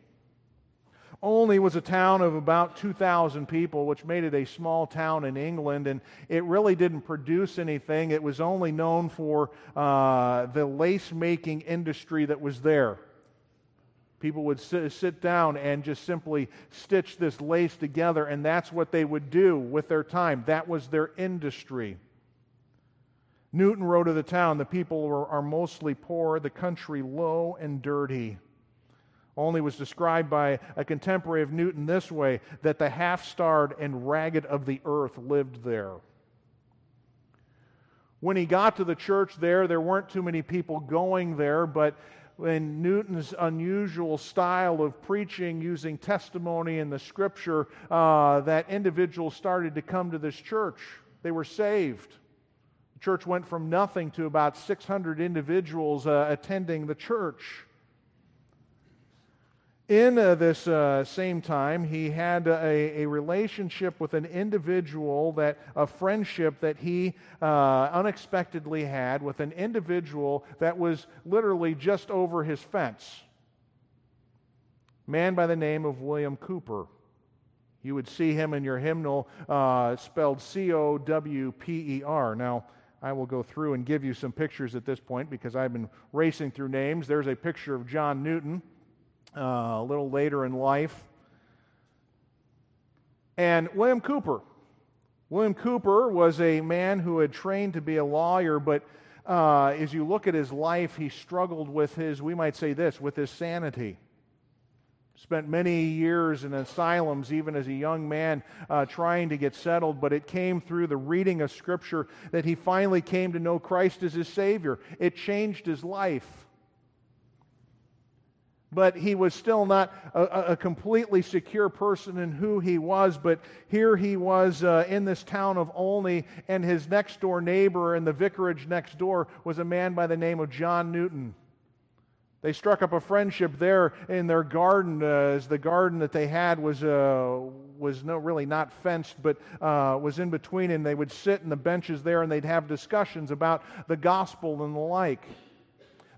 Olney 1.21 1.59
was 1.59 1.75
a 1.75 1.81
town 1.81 2.21
of 2.21 2.35
about 2.35 2.77
2,000 2.77 3.45
people, 3.45 3.85
which 3.85 4.05
made 4.05 4.23
it 4.23 4.33
a 4.33 4.45
small 4.45 4.87
town 4.87 5.25
in 5.25 5.35
England, 5.35 5.85
and 5.87 5.99
it 6.29 6.43
really 6.45 6.75
didn't 6.75 7.01
produce 7.01 7.59
anything. 7.59 8.11
It 8.11 8.23
was 8.23 8.39
only 8.39 8.71
known 8.71 9.09
for 9.09 9.51
uh, 9.75 10.45
the 10.47 10.65
lace 10.65 11.11
making 11.11 11.61
industry 11.61 12.25
that 12.25 12.39
was 12.39 12.61
there. 12.61 12.99
People 14.21 14.43
would 14.45 14.61
sit, 14.61 14.91
sit, 14.93 15.21
down 15.21 15.57
and 15.57 15.83
just 15.83 16.05
simply 16.05 16.47
stitch 16.71 17.17
this 17.17 17.39
lace 17.41 17.75
together, 17.75 18.25
and 18.25 18.43
that's 18.43 18.71
what 18.71 18.91
they 18.91 19.03
would 19.03 19.29
do 19.29 19.57
with 19.57 19.89
their 19.89 20.03
time. 20.05 20.43
That 20.47 20.69
was 20.69 20.87
their 20.87 21.11
industry. 21.17 21.97
Newton 23.51 23.83
wrote 23.83 24.07
of 24.07 24.15
the 24.15 24.23
town 24.23 24.57
the 24.57 24.65
people 24.65 25.05
are, 25.05 25.27
are 25.27 25.41
mostly 25.41 25.95
poor, 25.95 26.39
the 26.39 26.49
country 26.49 27.01
low 27.01 27.57
and 27.59 27.81
dirty. 27.81 28.37
Olney 29.39 29.61
was 29.61 29.77
described 29.77 30.29
by 30.29 30.59
a 30.75 30.83
contemporary 30.83 31.41
of 31.41 31.53
Newton 31.53 31.85
this 31.85 32.11
way 32.11 32.41
that 32.61 32.77
the 32.77 32.89
half 32.89 33.25
starved 33.25 33.73
and 33.79 34.07
ragged 34.07 34.45
of 34.45 34.65
the 34.65 34.81
earth 34.85 35.17
lived 35.17 35.63
there. 35.63 35.93
When 38.19 38.35
he 38.35 38.45
got 38.45 38.75
to 38.77 38.83
the 38.83 38.95
church 38.95 39.37
there, 39.37 39.65
there 39.65 39.79
weren't 39.79 40.09
too 40.09 40.21
many 40.21 40.41
people 40.41 40.81
going 40.81 41.37
there, 41.37 41.65
but 41.65 41.95
in 42.37 42.81
Newton's 42.81 43.33
unusual 43.39 44.17
style 44.17 44.81
of 44.81 45.01
preaching 45.01 45.61
using 45.61 45.97
testimony 45.97 46.79
in 46.79 46.89
the 46.89 46.99
scripture, 46.99 47.67
uh, 47.89 48.41
that 48.41 48.69
individuals 48.69 49.35
started 49.35 49.75
to 49.75 49.81
come 49.81 50.11
to 50.11 50.17
this 50.17 50.35
church. 50.35 50.79
They 51.23 51.31
were 51.31 51.45
saved. 51.45 52.13
The 52.95 52.99
church 52.99 53.25
went 53.25 53.47
from 53.47 53.69
nothing 53.69 54.11
to 54.11 54.25
about 54.25 54.57
600 54.57 55.21
individuals 55.21 56.07
uh, 56.07 56.27
attending 56.29 56.87
the 56.87 56.95
church. 56.95 57.65
In 59.89 60.19
uh, 60.19 60.35
this 60.35 60.67
uh, 60.67 61.03
same 61.03 61.41
time, 61.41 61.83
he 61.83 62.11
had 62.11 62.45
a, 62.45 63.01
a, 63.01 63.07
relationship 63.07 63.99
with 63.99 64.13
an 64.13 64.25
individual 64.25 65.31
that 65.31 65.57
a 65.75 65.87
friendship 65.87 66.59
that 66.59 66.77
he 66.77 67.15
uh, 67.41 67.89
unexpectedly 67.91 68.85
had 68.85 69.23
with 69.23 69.39
an 69.39 69.51
individual 69.53 70.45
that 70.59 70.77
was 70.77 71.07
literally 71.25 71.73
just 71.73 72.11
over 72.11 72.43
his 72.43 72.59
fence. 72.59 73.21
Man 75.07 75.33
by 75.33 75.47
the 75.47 75.55
name 75.55 75.85
of 75.85 76.01
William 76.01 76.37
Cowper. 76.37 76.85
You 77.81 77.95
would 77.95 78.07
see 78.07 78.33
him 78.33 78.53
in 78.53 78.63
your 78.63 78.77
hymnal 78.77 79.27
uh, 79.47 79.95
spelled 79.95 80.39
C 80.39 80.71
O 80.71 80.99
W 80.99 81.51
P 81.53 81.97
E 81.97 82.03
R. 82.03 82.35
Now, 82.35 82.65
I 83.01 83.11
will 83.11 83.25
go 83.25 83.41
through 83.41 83.73
and 83.73 83.83
give 83.87 84.03
you 84.03 84.13
some 84.13 84.33
pictures 84.33 84.75
at 84.75 84.85
this 84.85 84.99
point 84.99 85.31
because 85.31 85.55
I've 85.55 85.73
been 85.73 85.89
racing 86.13 86.51
through 86.51 86.69
names. 86.69 87.07
There's 87.07 87.25
a 87.25 87.35
picture 87.35 87.73
of 87.73 87.87
John 87.87 88.21
Newton 88.21 88.61
uh, 89.35 89.41
a 89.41 89.83
little 89.83 90.09
later 90.09 90.45
in 90.45 90.53
life. 90.53 91.03
And 93.37 93.69
William 93.73 94.01
Cowper. 94.01 94.41
William 95.29 95.53
Cowper 95.53 96.11
was 96.11 96.41
a 96.41 96.59
man 96.61 96.99
who 96.99 97.19
had 97.19 97.31
trained 97.31 97.73
to 97.73 97.81
be 97.81 97.97
a 97.97 98.03
lawyer, 98.03 98.59
but 98.59 98.83
uh, 99.25 99.67
as 99.77 99.93
you 99.93 100.05
look 100.05 100.27
at 100.27 100.33
his 100.33 100.51
life, 100.51 100.95
he 100.95 101.09
struggled 101.09 101.69
with 101.69 101.93
his, 101.95 102.21
we 102.21 102.33
might 102.33 102.55
say 102.55 102.73
this, 102.73 102.99
with 102.99 103.15
his 103.15 103.29
sanity. 103.29 103.97
Spent 105.15 105.47
many 105.47 105.83
years 105.83 106.45
in 106.45 106.53
asylums, 106.53 107.31
even 107.31 107.55
as 107.55 107.67
a 107.67 107.73
young 107.73 108.09
man, 108.09 108.41
uh, 108.69 108.85
trying 108.85 109.29
to 109.29 109.37
get 109.37 109.53
settled, 109.53 110.01
but 110.01 110.13
it 110.13 110.25
came 110.25 110.59
through 110.59 110.87
the 110.87 110.97
reading 110.97 111.41
of 111.41 111.51
Scripture 111.51 112.07
that 112.31 112.43
he 112.43 112.55
finally 112.55 113.01
came 113.01 113.33
to 113.33 113.39
know 113.39 113.59
Christ 113.59 114.01
as 114.01 114.13
his 114.13 114.27
Savior. 114.27 114.79
It 114.97 115.15
changed 115.15 115.65
his 115.65 115.83
life 115.83 116.47
but 118.71 118.95
he 118.95 119.15
was 119.15 119.33
still 119.33 119.65
not 119.65 119.91
a, 120.13 120.23
a, 120.51 120.57
completely 120.57 121.21
secure 121.21 121.69
person 121.69 122.19
in 122.19 122.31
who 122.31 122.59
he 122.59 122.77
was. 122.77 123.17
But 123.17 123.39
here 123.67 123.97
he 123.97 124.15
was 124.15 124.63
uh, 124.63 124.85
in 124.87 125.05
this 125.05 125.23
town 125.23 125.57
of 125.57 125.71
Olney, 125.73 126.25
and 126.47 126.63
his 126.63 126.87
next 126.87 127.19
door 127.19 127.41
neighbor 127.41 127.95
in 127.95 128.05
the 128.05 128.13
vicarage 128.13 128.67
next 128.67 128.97
door 128.97 129.27
was 129.43 129.59
a 129.59 129.65
man 129.65 129.93
by 129.93 130.05
the 130.07 130.17
name 130.17 130.39
of 130.39 130.49
John 130.49 130.91
Newton. 130.91 131.33
They 132.41 132.53
struck 132.53 132.81
up 132.81 132.93
a 132.93 133.01
friendship 133.01 133.59
there 133.59 133.93
in 134.07 134.25
their 134.27 134.43
garden, 134.43 135.03
uh, 135.03 135.05
as 135.05 135.47
the 135.47 135.57
garden 135.57 135.99
that 135.99 136.13
they 136.13 136.27
had 136.27 136.57
was, 136.57 136.83
uh, 136.83 137.37
was 137.77 138.05
no, 138.05 138.17
really 138.17 138.45
not 138.45 138.71
fenced, 138.71 139.21
but 139.21 139.37
uh, 139.59 139.97
was 140.01 140.19
in 140.19 140.29
between, 140.29 140.71
and 140.71 140.85
they 140.85 140.95
would 140.95 141.11
sit 141.11 141.41
in 141.41 141.49
the 141.49 141.57
benches 141.57 142.01
there 142.01 142.21
and 142.21 142.31
they'd 142.31 142.45
have 142.45 142.65
discussions 142.65 143.31
about 143.31 143.63
the 143.89 143.97
gospel 143.97 144.63
and 144.63 144.73
the 144.73 144.79
like. 144.79 145.25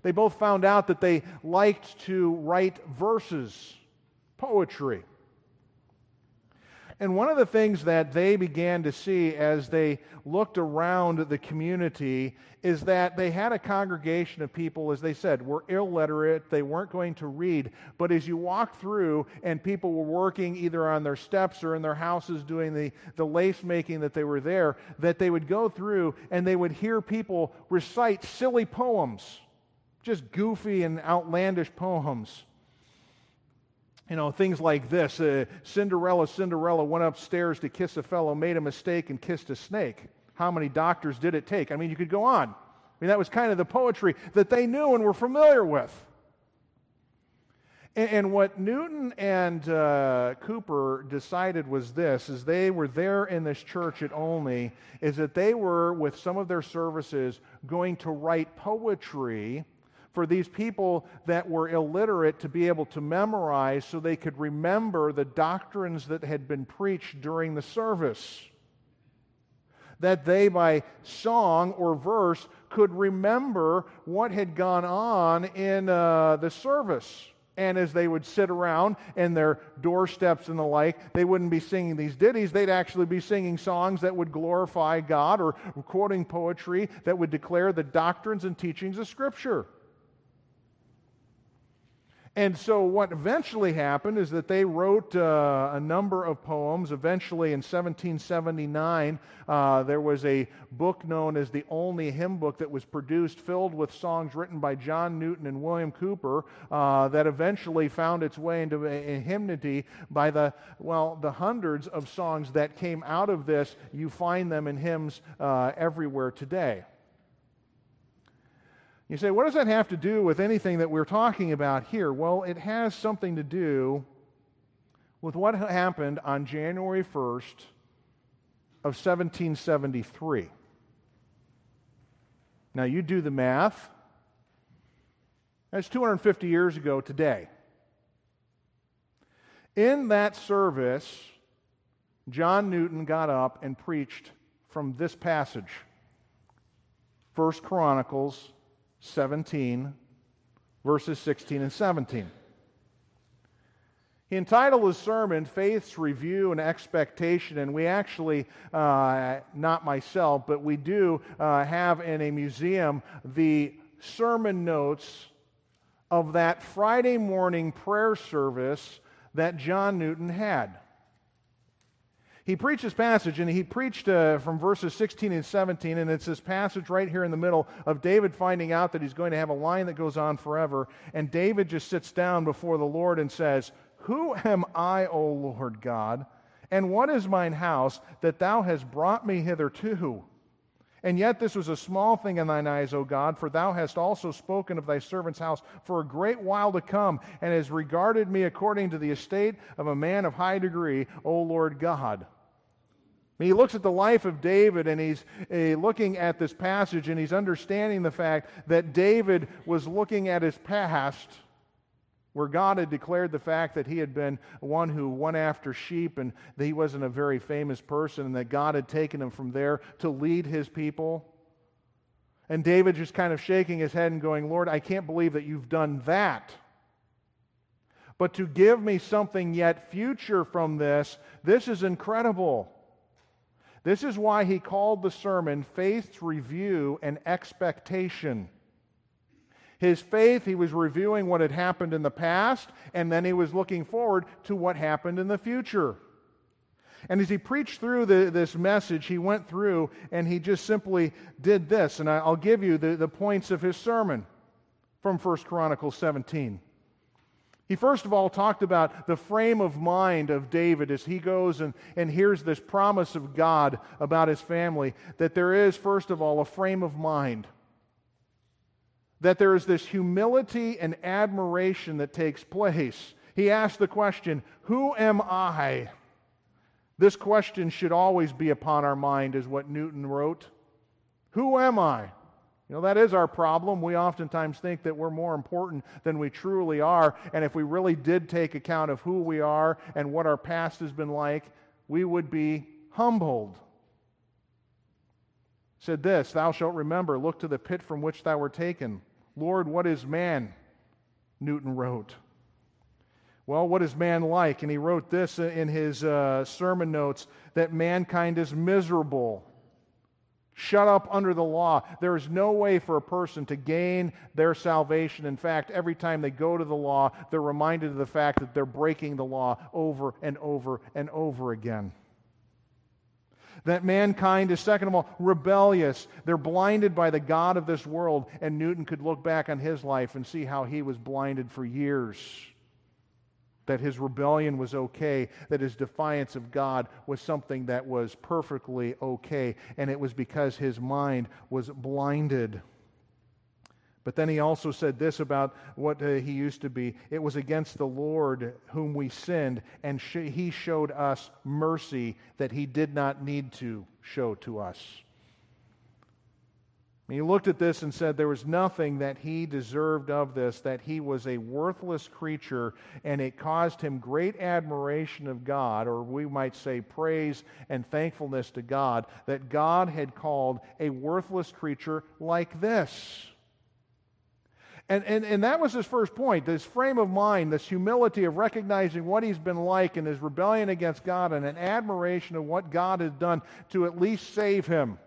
They 0.02 0.12
both 0.12 0.38
found 0.38 0.64
out 0.64 0.88
that 0.88 1.00
they 1.00 1.22
liked 1.42 1.98
to 2.00 2.34
write 2.36 2.80
verses, 2.88 3.74
poetry. 4.36 5.04
And 7.02 7.16
one 7.16 7.28
of 7.28 7.36
the 7.36 7.46
things 7.46 7.84
that 7.84 8.12
they 8.12 8.36
began 8.36 8.84
to 8.84 8.92
see 8.92 9.34
as 9.34 9.68
they 9.68 9.98
looked 10.24 10.56
around 10.56 11.18
the 11.18 11.38
community 11.38 12.36
is 12.62 12.82
that 12.82 13.16
they 13.16 13.30
had 13.30 13.50
a 13.50 13.58
congregation 13.58 14.40
of 14.40 14.52
people, 14.52 14.92
as 14.92 15.00
they 15.00 15.14
said, 15.14 15.44
were 15.44 15.64
illiterate. 15.66 16.48
They 16.48 16.62
weren't 16.62 16.90
going 16.90 17.14
to 17.16 17.26
read. 17.26 17.72
But 17.98 18.12
as 18.12 18.28
you 18.28 18.36
walked 18.36 18.80
through 18.80 19.26
and 19.42 19.60
people 19.60 19.92
were 19.92 20.04
working 20.04 20.56
either 20.56 20.88
on 20.88 21.02
their 21.02 21.16
steps 21.16 21.64
or 21.64 21.74
in 21.74 21.82
their 21.82 21.94
houses 21.94 22.44
doing 22.44 22.72
the, 22.72 22.92
the 23.16 23.26
lace 23.26 23.64
making 23.64 23.98
that 24.00 24.14
they 24.14 24.22
were 24.22 24.40
there, 24.40 24.76
that 25.00 25.18
they 25.18 25.30
would 25.30 25.48
go 25.48 25.68
through 25.68 26.14
and 26.30 26.46
they 26.46 26.54
would 26.54 26.72
hear 26.72 27.00
people 27.00 27.52
recite 27.68 28.22
silly 28.24 28.64
poems 28.64 29.40
just 30.02 30.30
goofy 30.32 30.82
and 30.82 31.00
outlandish 31.00 31.70
poems. 31.76 32.44
You 34.10 34.16
know, 34.16 34.30
things 34.30 34.60
like 34.60 34.90
this 34.90 35.20
uh, 35.20 35.46
Cinderella, 35.62 36.26
Cinderella 36.26 36.84
went 36.84 37.04
upstairs 37.04 37.60
to 37.60 37.68
kiss 37.68 37.96
a 37.96 38.02
fellow, 38.02 38.34
made 38.34 38.56
a 38.56 38.60
mistake, 38.60 39.10
and 39.10 39.20
kissed 39.20 39.48
a 39.50 39.56
snake. 39.56 40.04
How 40.34 40.50
many 40.50 40.68
doctors 40.68 41.18
did 41.18 41.34
it 41.34 41.46
take? 41.46 41.70
I 41.72 41.76
mean, 41.76 41.88
you 41.88 41.96
could 41.96 42.08
go 42.10 42.24
on. 42.24 42.48
I 42.48 42.54
mean, 43.00 43.08
that 43.08 43.18
was 43.18 43.28
kind 43.28 43.52
of 43.52 43.58
the 43.58 43.64
poetry 43.64 44.14
that 44.34 44.50
they 44.50 44.66
knew 44.66 44.94
and 44.94 45.04
were 45.04 45.14
familiar 45.14 45.64
with. 45.64 45.92
And, 47.94 48.10
and 48.10 48.32
what 48.32 48.58
Newton 48.58 49.14
and 49.18 49.66
uh, 49.68 50.34
Cowper 50.44 51.06
decided 51.08 51.66
was 51.66 51.92
this, 51.92 52.28
is 52.28 52.44
they 52.44 52.70
were 52.70 52.88
there 52.88 53.24
in 53.24 53.44
this 53.44 53.62
church 53.62 54.02
at 54.02 54.12
Olney, 54.12 54.72
is 55.00 55.16
that 55.16 55.34
they 55.34 55.54
were, 55.54 55.92
with 55.92 56.18
some 56.18 56.36
of 56.36 56.48
their 56.48 56.62
services, 56.62 57.40
going 57.66 57.96
to 57.96 58.10
write 58.10 58.56
poetry 58.56 59.64
for 60.12 60.26
these 60.26 60.48
people 60.48 61.06
that 61.26 61.48
were 61.48 61.68
illiterate 61.68 62.40
to 62.40 62.48
be 62.48 62.68
able 62.68 62.86
to 62.86 63.00
memorize 63.00 63.84
so 63.84 63.98
they 63.98 64.16
could 64.16 64.38
remember 64.38 65.12
the 65.12 65.24
doctrines 65.24 66.06
that 66.08 66.22
had 66.22 66.46
been 66.46 66.64
preached 66.64 67.20
during 67.20 67.54
the 67.54 67.62
service. 67.62 68.42
That 70.00 70.24
they, 70.24 70.48
by 70.48 70.82
song 71.02 71.72
or 71.72 71.94
verse, 71.94 72.46
could 72.68 72.92
remember 72.92 73.86
what 74.04 74.32
had 74.32 74.56
gone 74.56 74.84
on 74.84 75.44
in 75.44 75.88
uh, 75.88 76.36
the 76.36 76.50
service. 76.50 77.28
And 77.56 77.76
as 77.76 77.92
they 77.92 78.08
would 78.08 78.24
sit 78.24 78.50
around 78.50 78.96
in 79.14 79.34
their 79.34 79.60
doorsteps 79.80 80.48
and 80.48 80.58
the 80.58 80.64
like, 80.64 81.12
they 81.12 81.24
wouldn't 81.24 81.50
be 81.50 81.60
singing 81.60 81.96
these 81.96 82.16
ditties. 82.16 82.50
They'd 82.50 82.70
actually 82.70 83.06
be 83.06 83.20
singing 83.20 83.58
songs 83.58 84.00
that 84.00 84.16
would 84.16 84.32
glorify 84.32 85.00
God 85.00 85.40
or 85.40 85.52
quoting 85.86 86.24
poetry 86.24 86.88
that 87.04 87.18
would 87.18 87.30
declare 87.30 87.72
the 87.72 87.82
doctrines 87.82 88.44
and 88.44 88.56
teachings 88.56 88.98
of 88.98 89.06
Scripture. 89.06 89.66
And 92.34 92.56
so, 92.56 92.82
what 92.82 93.12
eventually 93.12 93.74
happened 93.74 94.16
is 94.16 94.30
that 94.30 94.48
they 94.48 94.64
wrote 94.64 95.14
uh, 95.14 95.72
a 95.74 95.80
number 95.80 96.24
of 96.24 96.42
poems. 96.42 96.90
Eventually, 96.90 97.48
in 97.48 97.58
1779, 97.58 99.18
uh, 99.46 99.82
there 99.82 100.00
was 100.00 100.24
a 100.24 100.48
book 100.70 101.06
known 101.06 101.36
as 101.36 101.50
the 101.50 101.62
Olney 101.68 102.10
Hymn 102.10 102.38
Book 102.38 102.56
that 102.56 102.70
was 102.70 102.86
produced, 102.86 103.38
filled 103.38 103.74
with 103.74 103.92
songs 103.92 104.34
written 104.34 104.60
by 104.60 104.74
John 104.74 105.18
Newton 105.18 105.46
and 105.46 105.62
William 105.62 105.92
Cowper, 105.92 106.44
uh, 106.70 107.08
that 107.08 107.26
eventually 107.26 107.90
found 107.90 108.22
its 108.22 108.38
way 108.38 108.62
into 108.62 108.86
a, 108.86 109.16
a 109.16 109.20
hymnody 109.20 109.84
by 110.10 110.30
the, 110.30 110.54
well, 110.78 111.18
the 111.20 111.32
hundreds 111.32 111.86
of 111.88 112.08
songs 112.08 112.50
that 112.52 112.76
came 112.76 113.04
out 113.06 113.28
of 113.28 113.44
this. 113.44 113.76
You 113.92 114.08
find 114.08 114.50
them 114.50 114.68
in 114.68 114.78
hymns 114.78 115.20
uh, 115.38 115.72
everywhere 115.76 116.30
today. 116.30 116.84
You 119.12 119.18
say, 119.18 119.30
what 119.30 119.44
does 119.44 119.52
that 119.52 119.66
have 119.66 119.88
to 119.88 119.96
do 119.98 120.22
with 120.22 120.40
anything 120.40 120.78
that 120.78 120.90
we're 120.90 121.04
talking 121.04 121.52
about 121.52 121.84
here? 121.88 122.10
Well, 122.10 122.44
it 122.44 122.56
has 122.56 122.94
something 122.94 123.36
to 123.36 123.42
do 123.42 124.06
with 125.20 125.36
what 125.36 125.54
happened 125.54 126.18
on 126.24 126.46
January 126.46 127.04
1st 127.04 127.66
of 128.82 128.96
1773. 128.96 130.48
Now, 132.72 132.84
you 132.84 133.02
do 133.02 133.20
the 133.20 133.30
math. 133.30 133.90
That's 135.72 135.90
250 135.90 136.46
years 136.46 136.78
ago 136.78 137.02
today. 137.02 137.50
In 139.76 140.08
that 140.08 140.36
service, 140.36 141.22
John 142.30 142.70
Newton 142.70 143.04
got 143.04 143.28
up 143.28 143.62
and 143.62 143.76
preached 143.76 144.30
from 144.70 144.94
this 144.96 145.14
passage 145.14 145.68
First 147.34 147.62
Chronicles 147.62 148.52
17, 149.02 149.92
verses 150.84 151.18
16 151.18 151.60
and 151.60 151.72
17. 151.72 152.30
He 154.30 154.36
entitled 154.36 154.86
his 154.86 154.96
sermon 154.96 155.44
Faith's 155.44 155.98
Review 155.98 156.52
and 156.52 156.60
Expectation, 156.60 157.58
and 157.58 157.74
we 157.74 157.86
actually, 157.86 158.46
uh, 158.72 159.40
not 159.54 159.84
myself, 159.84 160.44
but 160.46 160.62
we 160.62 160.76
do 160.76 161.20
uh, 161.38 161.64
have 161.64 162.00
in 162.00 162.22
a 162.22 162.30
museum 162.30 163.02
the 163.34 163.74
sermon 163.98 164.64
notes 164.64 165.26
of 166.10 166.32
that 166.34 166.62
Friday 166.62 167.18
morning 167.18 167.72
prayer 167.72 168.14
service 168.14 169.00
that 169.34 169.56
John 169.56 169.98
Newton 169.98 170.28
had 170.28 170.78
he 172.44 172.56
preached 172.56 172.82
this 172.82 172.94
passage, 172.94 173.38
and 173.38 173.48
he 173.48 173.62
preached 173.62 174.08
uh, 174.08 174.38
from 174.38 174.58
verses 174.58 174.94
16 174.94 175.30
and 175.30 175.44
17, 175.44 175.98
and 175.98 176.10
it's 176.10 176.26
this 176.26 176.40
passage 176.40 176.90
right 176.90 177.08
here 177.08 177.22
in 177.22 177.30
the 177.30 177.36
middle 177.36 177.68
of 177.86 178.00
David 178.00 178.34
finding 178.34 178.72
out 178.72 178.90
that 178.92 179.02
he's 179.02 179.14
going 179.14 179.30
to 179.30 179.36
have 179.36 179.50
a 179.50 179.54
line 179.54 179.86
that 179.86 179.94
goes 179.94 180.16
on 180.16 180.36
forever. 180.36 180.88
And 181.14 181.30
David 181.30 181.68
just 181.68 181.88
sits 181.88 182.10
down 182.10 182.44
before 182.44 182.78
the 182.78 182.84
Lord 182.84 183.20
and 183.20 183.30
says, 183.30 183.70
Who 183.98 184.34
am 184.34 184.64
I, 184.74 185.06
O 185.06 185.24
Lord 185.24 185.80
God? 185.80 186.26
And 186.72 186.90
what 186.90 187.10
is 187.10 187.28
mine 187.28 187.52
house 187.52 188.00
that 188.22 188.40
thou 188.40 188.62
hast 188.62 188.90
brought 188.90 189.24
me 189.24 189.40
hitherto? 189.42 190.24
And 191.04 191.18
yet 191.18 191.40
this 191.40 191.56
was 191.56 191.68
a 191.68 191.76
small 191.76 192.16
thing 192.16 192.36
in 192.36 192.46
thine 192.46 192.66
eyes, 192.66 192.94
O 192.94 193.02
God, 193.02 193.36
for 193.36 193.50
thou 193.50 193.72
hast 193.72 193.98
also 193.98 194.30
spoken 194.30 194.78
of 194.78 194.86
thy 194.86 195.00
servant's 195.00 195.38
house 195.38 195.60
for 195.84 196.00
a 196.00 196.06
great 196.06 196.40
while 196.40 196.70
to 196.72 196.80
come, 196.80 197.20
and 197.40 197.52
has 197.52 197.70
regarded 197.70 198.30
me 198.30 198.44
according 198.44 198.90
to 198.90 198.98
the 198.98 199.10
estate 199.10 199.56
of 199.78 199.88
a 199.88 199.96
man 199.96 200.24
of 200.24 200.34
high 200.34 200.60
degree, 200.60 201.06
O 201.24 201.42
Lord 201.42 201.80
God. 201.80 202.26
He 203.38 203.52
looks 203.52 203.74
at 203.74 203.82
the 203.82 203.90
life 203.90 204.24
of 204.24 204.40
David 204.40 204.86
and 204.86 205.00
he's 205.00 205.24
uh, 205.50 205.78
looking 205.80 206.16
at 206.16 206.38
this 206.38 206.52
passage 206.52 207.08
and 207.08 207.18
he's 207.18 207.32
understanding 207.32 208.02
the 208.02 208.10
fact 208.10 208.48
that 208.68 208.92
David 208.92 209.48
was 209.66 209.88
looking 209.88 210.28
at 210.28 210.42
his 210.42 210.56
past 210.58 211.28
where 212.32 212.48
God 212.48 212.78
had 212.78 212.90
declared 212.90 213.30
the 213.30 213.38
fact 213.38 213.74
that 213.74 213.86
he 213.86 213.98
had 213.98 214.14
been 214.14 214.38
one 214.60 214.88
who 214.88 215.08
went 215.08 215.36
after 215.36 215.74
sheep 215.74 216.18
and 216.18 216.32
that 216.56 216.64
he 216.64 216.72
wasn't 216.72 217.04
a 217.04 217.08
very 217.08 217.38
famous 217.38 217.80
person 217.80 218.26
and 218.26 218.36
that 218.36 218.48
God 218.48 218.74
had 218.74 218.88
taken 218.88 219.20
him 219.20 219.30
from 219.30 219.52
there 219.52 219.80
to 219.98 220.08
lead 220.08 220.46
his 220.46 220.68
people. 220.68 221.28
And 222.48 222.64
David 222.64 222.96
just 222.96 223.14
kind 223.14 223.32
of 223.32 223.40
shaking 223.40 223.78
his 223.78 223.92
head 223.92 224.12
and 224.12 224.20
going, 224.20 224.48
Lord, 224.48 224.68
I 224.68 224.80
can't 224.80 225.06
believe 225.06 225.34
that 225.34 225.44
you've 225.44 225.68
done 225.68 226.02
that. 226.06 226.52
But 228.18 228.34
to 228.34 228.46
give 228.46 228.80
me 228.80 228.98
something 228.98 229.52
yet 229.52 229.90
future 229.90 230.44
from 230.44 230.78
this, 230.78 231.18
this 231.44 231.68
is 231.68 231.82
incredible. 231.82 232.70
This 233.84 234.04
is 234.04 234.16
why 234.16 234.44
he 234.44 234.58
called 234.58 235.02
the 235.02 235.10
sermon 235.10 235.64
Faith's 235.74 236.22
Review 236.22 236.98
and 237.02 237.18
Expectation. 237.26 238.48
His 239.82 240.00
faith, 240.00 240.44
he 240.44 240.54
was 240.54 240.72
reviewing 240.72 241.26
what 241.26 241.40
had 241.40 241.50
happened 241.50 241.92
in 241.92 242.02
the 242.02 242.10
past, 242.10 242.70
and 242.94 243.10
then 243.10 243.24
he 243.24 243.32
was 243.32 243.52
looking 243.52 243.84
forward 243.84 244.26
to 244.44 244.54
what 244.54 244.76
happened 244.76 245.18
in 245.18 245.26
the 245.26 245.36
future. 245.36 245.96
And 247.08 247.20
as 247.20 247.28
he 247.28 247.36
preached 247.36 247.80
through 247.80 248.06
the, 248.06 248.30
this 248.30 248.54
message, 248.54 249.06
he 249.06 249.18
went 249.18 249.48
through 249.48 249.90
and 250.12 250.28
he 250.28 250.38
just 250.38 250.66
simply 250.66 251.12
did 251.40 251.68
this. 251.68 251.98
And 251.98 252.08
I'll 252.08 252.36
give 252.36 252.62
you 252.62 252.78
the, 252.78 252.94
the 252.94 253.08
points 253.08 253.50
of 253.50 253.60
his 253.60 253.76
sermon 253.76 254.24
from 255.00 255.18
1 255.18 255.38
Chronicles 255.38 255.96
17. 255.96 256.60
He 257.68 257.74
first 257.74 258.04
of 258.04 258.12
all 258.12 258.30
talked 258.30 258.62
about 258.62 259.08
the 259.08 259.16
frame 259.16 259.60
of 259.60 259.76
mind 259.78 260.30
of 260.30 260.48
David 260.48 260.92
as 260.92 261.04
he 261.04 261.18
goes 261.18 261.60
and, 261.60 261.74
and 261.96 262.08
hears 262.08 262.44
this 262.44 262.60
promise 262.60 263.16
of 263.16 263.34
God 263.34 263.80
about 263.98 264.28
his 264.28 264.40
family 264.40 264.94
that 265.16 265.34
there 265.34 265.66
is, 265.66 265.76
first 265.76 266.12
of 266.12 266.22
all, 266.22 266.38
a 266.38 266.44
frame 266.44 266.84
of 266.84 266.96
mind. 266.96 267.48
That 269.22 269.38
there 269.38 269.54
is 269.54 269.66
this 269.66 269.86
humility 269.86 270.78
and 270.78 270.96
admiration 271.02 271.96
that 271.98 272.12
takes 272.12 272.44
place. 272.44 273.14
He 273.34 273.50
asked 273.50 273.78
the 273.78 273.88
question, 273.88 274.42
Who 274.62 274.94
am 274.96 275.20
I? 275.22 275.88
This 276.98 277.16
question 277.16 277.70
should 277.70 277.92
always 277.92 278.32
be 278.32 278.50
upon 278.50 278.84
our 278.84 278.94
mind, 278.94 279.34
is 279.34 279.46
what 279.46 279.68
Newton 279.68 280.06
wrote. 280.06 280.46
Who 281.30 281.58
am 281.58 281.78
I? 281.78 282.02
You 282.68 282.76
know, 282.76 282.80
that 282.82 282.96
is 282.96 283.12
our 283.12 283.28
problem. 283.28 283.82
We 283.82 283.96
oftentimes 283.96 284.58
think 284.58 284.82
that 284.84 284.96
we're 284.96 285.10
more 285.10 285.34
important 285.34 285.84
than 286.04 286.18
we 286.18 286.30
truly 286.30 286.80
are. 286.80 287.14
And 287.32 287.44
if 287.44 287.54
we 287.54 287.62
really 287.62 287.94
did 287.94 288.28
take 288.28 288.54
account 288.54 288.90
of 288.90 289.00
who 289.00 289.20
we 289.22 289.40
are 289.40 289.78
and 289.94 290.12
what 290.12 290.26
our 290.26 290.36
past 290.36 290.80
has 290.80 290.92
been 290.92 291.10
like, 291.10 291.44
we 291.88 292.04
would 292.04 292.30
be 292.30 292.66
humbled. 292.90 293.58
Said 295.80 296.02
this 296.02 296.32
Thou 296.32 296.52
shalt 296.52 296.74
remember, 296.74 297.18
look 297.18 297.40
to 297.40 297.48
the 297.48 297.58
pit 297.58 297.82
from 297.82 298.00
which 298.02 298.22
thou 298.22 298.38
wert 298.38 298.54
taken. 298.54 299.02
Lord, 299.36 299.68
what 299.68 299.86
is 299.86 300.04
man? 300.06 300.52
Newton 301.40 301.74
wrote. 301.74 302.14
Well, 303.46 303.66
what 303.66 303.82
is 303.82 303.96
man 303.96 304.22
like? 304.22 304.62
And 304.62 304.70
he 304.70 304.78
wrote 304.78 305.10
this 305.10 305.38
in 305.38 305.68
his 305.68 306.04
uh, 306.04 306.44
sermon 306.44 306.92
notes 306.92 307.26
that 307.54 307.72
mankind 307.72 308.38
is 308.38 308.54
miserable, 308.54 309.44
shut 310.54 310.86
up 310.86 311.08
under 311.10 311.34
the 311.34 311.42
law. 311.42 311.82
There 312.00 312.16
is 312.16 312.28
no 312.28 312.52
way 312.52 312.78
for 312.78 312.96
a 312.96 313.02
person 313.02 313.44
to 313.46 313.56
gain 313.56 314.12
their 314.34 314.54
salvation. 314.54 315.26
In 315.26 315.36
fact, 315.36 315.70
every 315.70 315.96
time 315.96 316.20
they 316.20 316.30
go 316.30 316.56
to 316.56 316.64
the 316.64 316.74
law, 316.74 317.10
they're 317.30 317.42
reminded 317.42 317.90
of 317.90 317.96
the 317.96 318.06
fact 318.06 318.38
that 318.40 318.54
they're 318.54 318.64
breaking 318.64 319.16
the 319.16 319.24
law 319.24 319.58
over 319.72 320.14
and 320.22 320.38
over 320.38 320.80
and 320.94 321.10
over 321.10 321.52
again. 321.52 321.92
That 323.64 323.84
mankind 323.84 324.50
is, 324.50 324.60
second 324.60 324.88
of 324.88 324.94
all, 324.94 325.08
rebellious. 325.18 326.08
They're 326.24 326.36
blinded 326.36 326.94
by 326.94 327.10
the 327.10 327.20
God 327.20 327.56
of 327.56 327.66
this 327.66 327.86
world. 327.86 328.26
And 328.40 328.58
Newton 328.58 328.84
could 328.84 329.02
look 329.02 329.22
back 329.22 329.48
on 329.48 329.58
his 329.58 329.84
life 329.84 330.14
and 330.14 330.26
see 330.26 330.44
how 330.44 330.64
he 330.64 330.82
was 330.82 330.98
blinded 330.98 331.50
for 331.50 331.64
years 331.64 332.18
that 333.66 333.80
his 333.80 333.98
rebellion 333.98 334.58
was 334.58 334.74
okay, 334.74 335.28
that 335.48 335.60
his 335.60 335.76
defiance 335.76 336.36
of 336.36 336.50
God 336.50 336.88
was 337.06 337.20
something 337.20 337.66
that 337.66 337.86
was 337.86 338.16
perfectly 338.16 338.94
okay, 339.00 339.54
and 339.76 339.90
it 339.90 339.98
was 339.98 340.12
because 340.12 340.56
his 340.56 340.80
mind 340.80 341.28
was 341.50 341.68
blinded. 341.68 342.60
But 344.04 344.16
then 344.16 344.28
he 344.28 344.40
also 344.40 344.72
said 344.72 344.98
this 344.98 345.20
about 345.20 345.54
what 345.76 346.02
uh, 346.02 346.14
he 346.14 346.32
used 346.32 346.62
to 346.62 346.70
be 346.70 346.96
it 347.10 347.22
was 347.22 347.36
against 347.36 347.78
the 347.78 347.86
Lord 347.86 348.54
whom 348.66 348.94
we 348.94 349.08
sinned, 349.08 349.62
and 349.82 350.00
sh- 350.00 350.30
he 350.32 350.50
showed 350.50 350.90
us 350.90 351.30
mercy 351.44 352.16
that 352.38 352.52
he 352.52 352.66
did 352.66 352.94
not 352.94 353.22
need 353.22 353.52
to 353.54 353.86
show 354.00 354.34
to 354.36 354.58
us. 354.58 355.02
And 357.08 357.16
he 357.16 357.22
looked 357.22 357.48
at 357.48 357.58
this 357.58 357.82
and 357.82 357.92
said 357.92 358.16
there 358.16 358.28
was 358.28 358.46
nothing 358.46 359.00
that 359.00 359.18
he 359.18 359.44
deserved 359.44 360.10
of 360.10 360.34
this, 360.34 360.60
that 360.60 360.80
he 360.80 360.98
was 361.00 361.26
a 361.26 361.36
worthless 361.36 362.08
creature, 362.08 362.74
and 363.04 363.20
it 363.20 363.36
caused 363.36 363.80
him 363.80 363.98
great 363.98 364.40
admiration 364.40 365.26
of 365.26 365.44
God, 365.44 365.86
or 365.86 366.02
we 366.02 366.26
might 366.26 366.56
say 366.56 366.80
praise 366.80 367.44
and 367.68 367.86
thankfulness 367.90 368.50
to 368.52 368.62
God, 368.62 369.06
that 369.26 369.48
God 369.48 369.88
had 369.88 370.14
called 370.14 370.60
a 370.80 370.90
worthless 370.90 371.52
creature 371.52 372.02
like 372.18 372.60
this. 372.60 373.26
And, 374.92 375.06
and, 375.06 375.24
and 375.24 375.42
that 375.44 375.58
was 375.58 375.72
his 375.72 375.86
first 375.86 376.14
point 376.14 376.44
this 376.44 376.66
frame 376.66 376.98
of 376.98 377.08
mind, 377.08 377.50
this 377.50 377.66
humility 377.66 378.24
of 378.24 378.36
recognizing 378.36 379.06
what 379.06 379.22
he's 379.22 379.38
been 379.38 379.64
like 379.64 379.96
and 379.96 380.06
his 380.06 380.20
rebellion 380.20 380.68
against 380.68 381.02
God, 381.02 381.32
and 381.32 381.46
an 381.46 381.56
admiration 381.56 382.36
of 382.36 382.44
what 382.44 382.70
God 382.70 383.00
has 383.00 383.12
done 383.12 383.40
to 383.70 383.86
at 383.86 383.98
least 383.98 384.34
save 384.34 384.66
him. 384.66 384.98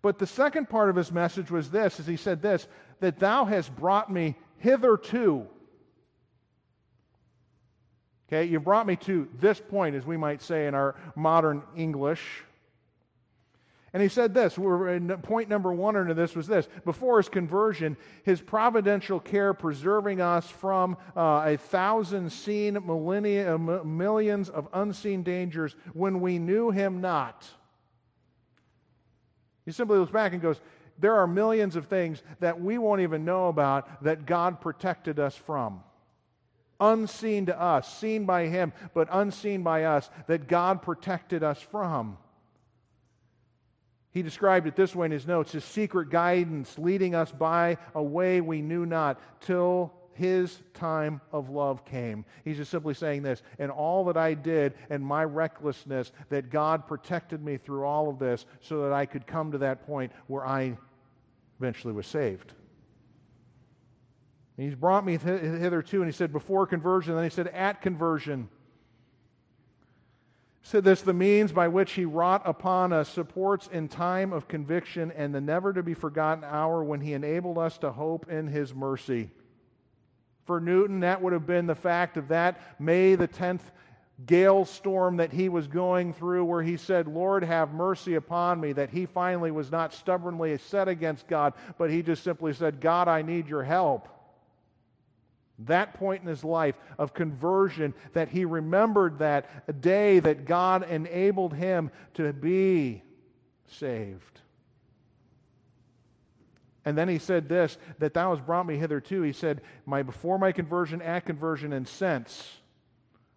But 0.00 0.18
the 0.18 0.26
second 0.26 0.70
part 0.70 0.88
of 0.88 0.96
his 0.96 1.12
message 1.12 1.50
was 1.50 1.70
this, 1.70 2.00
as 2.00 2.06
he 2.06 2.16
said 2.16 2.40
this, 2.40 2.66
that 3.00 3.18
thou 3.18 3.44
hast 3.44 3.76
brought 3.76 4.10
me 4.10 4.34
hitherto. 4.56 5.46
Okay, 8.28 8.46
you've 8.46 8.64
brought 8.64 8.86
me 8.86 8.96
to 8.96 9.28
this 9.40 9.60
point, 9.60 9.94
as 9.94 10.06
we 10.06 10.16
might 10.16 10.40
say 10.40 10.66
in 10.66 10.74
our 10.74 10.94
modern 11.16 11.62
English. 11.76 12.22
And 13.92 14.00
he 14.00 14.08
said 14.08 14.34
this, 14.34 14.54
point 14.54 15.48
number 15.48 15.72
one 15.72 15.96
under 15.96 16.14
this 16.14 16.36
was 16.36 16.46
this. 16.46 16.68
Before 16.84 17.16
his 17.16 17.28
conversion, 17.28 17.96
his 18.22 18.40
providential 18.40 19.18
care 19.18 19.52
preserving 19.52 20.20
us 20.20 20.48
from 20.48 20.96
uh, 21.16 21.42
a 21.44 21.56
thousand 21.56 22.30
seen 22.30 22.74
millennia, 22.74 23.58
millions 23.58 24.48
of 24.48 24.68
unseen 24.72 25.24
dangers 25.24 25.74
when 25.92 26.20
we 26.20 26.38
knew 26.38 26.70
him 26.70 27.00
not. 27.00 27.48
He 29.66 29.72
simply 29.72 29.98
looks 29.98 30.12
back 30.12 30.32
and 30.32 30.42
goes, 30.42 30.60
There 30.98 31.16
are 31.16 31.26
millions 31.26 31.76
of 31.76 31.86
things 31.86 32.22
that 32.38 32.60
we 32.60 32.78
won't 32.78 33.00
even 33.00 33.24
know 33.24 33.48
about 33.48 34.02
that 34.04 34.26
God 34.26 34.60
protected 34.60 35.18
us 35.18 35.34
from. 35.34 35.82
Unseen 36.80 37.46
to 37.46 37.60
us, 37.60 37.98
seen 37.98 38.24
by 38.24 38.46
Him, 38.46 38.72
but 38.94 39.08
unseen 39.12 39.62
by 39.62 39.84
us, 39.84 40.08
that 40.28 40.48
God 40.48 40.80
protected 40.80 41.42
us 41.42 41.60
from. 41.60 42.16
He 44.12 44.22
described 44.22 44.66
it 44.66 44.74
this 44.74 44.94
way 44.94 45.06
in 45.06 45.12
his 45.12 45.26
notes 45.26 45.52
his 45.52 45.64
secret 45.64 46.10
guidance 46.10 46.78
leading 46.78 47.14
us 47.14 47.30
by 47.30 47.78
a 47.94 48.02
way 48.02 48.40
we 48.40 48.60
knew 48.60 48.84
not 48.84 49.20
till 49.40 49.92
his 50.14 50.60
time 50.74 51.20
of 51.32 51.48
love 51.48 51.84
came. 51.84 52.24
He's 52.44 52.58
just 52.58 52.70
simply 52.70 52.92
saying 52.92 53.22
this, 53.22 53.42
and 53.58 53.70
all 53.70 54.04
that 54.04 54.18
I 54.18 54.34
did 54.34 54.74
and 54.90 55.02
my 55.02 55.24
recklessness, 55.24 56.12
that 56.28 56.50
God 56.50 56.86
protected 56.86 57.42
me 57.42 57.56
through 57.56 57.84
all 57.84 58.10
of 58.10 58.18
this 58.18 58.44
so 58.60 58.82
that 58.82 58.92
I 58.92 59.06
could 59.06 59.26
come 59.26 59.52
to 59.52 59.58
that 59.58 59.86
point 59.86 60.12
where 60.26 60.44
I 60.44 60.76
eventually 61.58 61.94
was 61.94 62.06
saved. 62.06 62.52
He's 64.58 64.74
brought 64.74 65.06
me 65.06 65.16
hitherto, 65.16 66.02
and 66.02 66.06
he 66.06 66.12
said 66.12 66.32
before 66.32 66.66
conversion, 66.66 67.14
then 67.14 67.24
he 67.24 67.30
said 67.30 67.48
at 67.48 67.80
conversion. 67.80 68.50
Said 70.62 70.84
this 70.84 71.02
the 71.02 71.14
means 71.14 71.52
by 71.52 71.68
which 71.68 71.92
he 71.92 72.04
wrought 72.04 72.42
upon 72.44 72.92
us 72.92 73.08
supports 73.08 73.68
in 73.72 73.88
time 73.88 74.32
of 74.32 74.48
conviction 74.48 75.10
and 75.12 75.34
the 75.34 75.40
never 75.40 75.72
to 75.72 75.82
be 75.82 75.94
forgotten 75.94 76.44
hour 76.44 76.84
when 76.84 77.00
he 77.00 77.14
enabled 77.14 77.58
us 77.58 77.78
to 77.78 77.90
hope 77.90 78.30
in 78.30 78.46
his 78.46 78.74
mercy. 78.74 79.30
For 80.44 80.60
Newton, 80.60 81.00
that 81.00 81.22
would 81.22 81.32
have 81.32 81.46
been 81.46 81.66
the 81.66 81.74
fact 81.74 82.16
of 82.16 82.28
that 82.28 82.60
May 82.80 83.14
the 83.14 83.28
10th 83.28 83.62
gale 84.26 84.64
storm 84.64 85.16
that 85.16 85.32
he 85.32 85.48
was 85.48 85.66
going 85.66 86.12
through, 86.12 86.44
where 86.44 86.62
he 86.62 86.76
said, 86.76 87.08
Lord, 87.08 87.42
have 87.42 87.72
mercy 87.72 88.14
upon 88.14 88.60
me. 88.60 88.72
That 88.72 88.90
he 88.90 89.06
finally 89.06 89.50
was 89.50 89.70
not 89.70 89.94
stubbornly 89.94 90.56
set 90.58 90.88
against 90.88 91.26
God, 91.26 91.54
but 91.78 91.90
he 91.90 92.02
just 92.02 92.22
simply 92.22 92.52
said, 92.52 92.80
God, 92.80 93.08
I 93.08 93.22
need 93.22 93.48
your 93.48 93.62
help. 93.62 94.08
That 95.66 95.94
point 95.94 96.22
in 96.22 96.28
his 96.28 96.44
life 96.44 96.76
of 96.98 97.14
conversion, 97.14 97.94
that 98.12 98.28
he 98.28 98.44
remembered 98.44 99.18
that 99.18 99.80
day 99.80 100.20
that 100.20 100.46
God 100.46 100.88
enabled 100.88 101.54
him 101.54 101.90
to 102.14 102.32
be 102.32 103.02
saved. 103.66 104.40
And 106.84 106.96
then 106.96 107.08
he 107.08 107.18
said 107.18 107.48
this 107.48 107.76
that 107.98 108.14
thou 108.14 108.34
hast 108.34 108.46
brought 108.46 108.66
me 108.66 108.76
hitherto. 108.76 109.22
He 109.22 109.32
said, 109.32 109.60
my, 109.84 110.02
Before 110.02 110.38
my 110.38 110.52
conversion, 110.52 111.02
at 111.02 111.26
conversion, 111.26 111.72
and 111.72 111.86
since 111.86 112.60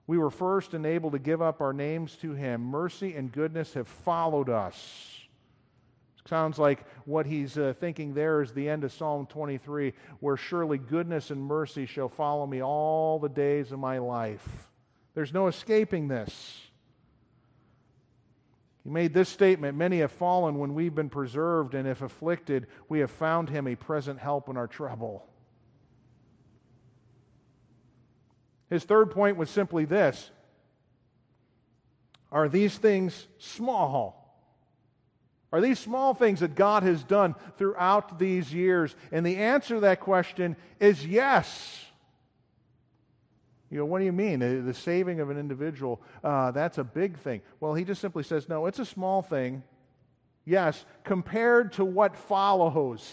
we 0.07 0.17
were 0.17 0.31
first 0.31 0.73
enabled 0.73 1.13
to 1.13 1.19
give 1.19 1.41
up 1.41 1.61
our 1.61 1.73
names 1.73 2.15
to 2.17 2.33
him, 2.33 2.61
mercy 2.61 3.15
and 3.15 3.31
goodness 3.31 3.73
have 3.73 3.87
followed 3.87 4.49
us. 4.49 5.22
Sounds 6.25 6.57
like 6.57 6.85
what 7.05 7.25
he's 7.25 7.57
uh, 7.57 7.73
thinking 7.79 8.13
there 8.13 8.41
is 8.41 8.53
the 8.53 8.69
end 8.69 8.83
of 8.85 8.93
Psalm 8.93 9.25
23, 9.25 9.93
where 10.21 10.37
surely 10.37 10.77
goodness 10.77 11.31
and 11.31 11.41
mercy 11.41 11.85
shall 11.85 12.07
follow 12.07 12.47
me 12.47 12.63
all 12.63 13.19
the 13.19 13.29
days 13.29 13.71
of 13.73 13.79
my 13.79 13.97
life. 13.97 14.47
There's 15.15 15.33
no 15.33 15.47
escaping 15.47 16.07
this. 16.07 16.61
He 18.83 18.89
made 18.89 19.13
this 19.13 19.29
statement 19.29 19.77
Many 19.77 19.99
have 19.99 20.11
fallen 20.11 20.59
when 20.59 20.73
we've 20.73 20.95
been 20.95 21.09
preserved, 21.09 21.73
and 21.73 21.87
if 21.87 22.01
afflicted, 22.01 22.67
we 22.87 22.99
have 22.99 23.11
found 23.11 23.49
him 23.49 23.67
a 23.67 23.75
present 23.75 24.19
help 24.19 24.47
in 24.47 24.55
our 24.55 24.67
trouble. 24.67 25.25
His 28.69 28.85
third 28.85 29.11
point 29.11 29.37
was 29.37 29.49
simply 29.49 29.83
this 29.83 30.31
Are 32.31 32.47
these 32.47 32.77
things 32.77 33.27
small? 33.39 34.22
Are 35.53 35.61
these 35.61 35.77
small 35.77 36.15
things 36.15 36.39
that 36.39 36.55
God 36.55 36.81
has 36.81 37.03
done 37.03 37.35
throughout 37.59 38.17
these 38.17 38.51
years? 38.51 38.95
And 39.11 39.23
the 39.23 39.37
answer 39.37 39.75
to 39.75 39.81
that 39.81 39.99
question 39.99 40.55
is 40.79 41.05
yes. 41.05 41.85
You 43.69 43.77
know, 43.77 43.85
what 43.85 43.99
do 43.99 44.05
you 44.05 44.11
mean? 44.11 44.39
The 44.39 44.73
saving 44.73 45.19
of 45.19 45.29
an 45.29 45.37
individual, 45.37 46.01
uh, 46.23 46.49
that's 46.49 46.79
a 46.79 46.83
big 46.83 47.19
thing. 47.19 47.41
Well, 47.59 47.75
he 47.75 47.83
just 47.83 48.01
simply 48.01 48.23
says, 48.23 48.49
no, 48.49 48.65
it's 48.65 48.79
a 48.79 48.85
small 48.85 49.21
thing. 49.21 49.61
Yes, 50.43 50.85
compared 51.03 51.73
to 51.73 51.85
what 51.85 52.17
follows. 52.17 53.09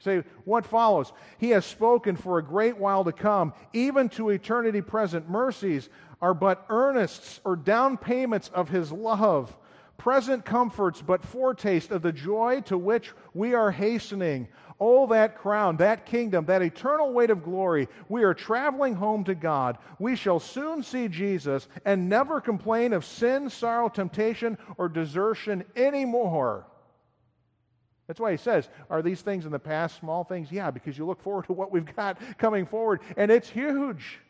Say, 0.00 0.24
what 0.44 0.66
follows? 0.66 1.10
He 1.38 1.50
has 1.50 1.64
spoken 1.64 2.16
for 2.16 2.36
a 2.36 2.44
great 2.44 2.76
while 2.76 3.02
to 3.04 3.12
come, 3.12 3.54
even 3.72 4.10
to 4.10 4.28
eternity 4.28 4.82
present. 4.82 5.28
Mercies 5.28 5.88
are 6.20 6.34
but 6.34 6.68
earnests 6.68 7.40
or 7.44 7.56
down 7.56 7.96
payments 7.96 8.50
of 8.52 8.68
his 8.68 8.92
love 8.92 9.56
present 9.98 10.44
comforts, 10.44 11.02
but 11.02 11.24
foretaste 11.24 11.90
of 11.90 12.02
the 12.02 12.12
joy 12.12 12.60
to 12.62 12.76
which 12.76 13.12
we 13.34 13.54
are 13.54 13.70
hastening. 13.70 14.48
Oh, 14.78 15.06
that 15.06 15.38
crown, 15.38 15.78
that 15.78 16.04
kingdom, 16.04 16.44
that 16.46 16.62
eternal 16.62 17.12
weight 17.12 17.30
of 17.30 17.42
glory. 17.42 17.88
We 18.08 18.24
are 18.24 18.34
traveling 18.34 18.94
home 18.94 19.24
to 19.24 19.34
God. 19.34 19.78
We 19.98 20.16
shall 20.16 20.38
soon 20.38 20.82
see 20.82 21.08
Jesus 21.08 21.66
and 21.84 22.08
never 22.08 22.40
complain 22.40 22.92
of 22.92 23.04
sin, 23.04 23.48
sorrow, 23.48 23.88
temptation, 23.88 24.58
or 24.76 24.88
desertion 24.88 25.64
anymore. 25.74 26.66
That's 28.06 28.20
why 28.20 28.30
he 28.30 28.36
says, 28.36 28.68
Are 28.90 29.02
these 29.02 29.22
things 29.22 29.46
in 29.46 29.52
the 29.52 29.58
past 29.58 29.98
small 29.98 30.24
things? 30.24 30.52
Yeah, 30.52 30.70
because 30.70 30.96
you 30.96 31.06
look 31.06 31.22
forward 31.22 31.46
to 31.46 31.52
what 31.52 31.72
we've 31.72 31.96
got 31.96 32.18
coming 32.38 32.66
forward, 32.66 33.00
and 33.16 33.30
it's 33.30 33.48
huge. 33.48 34.20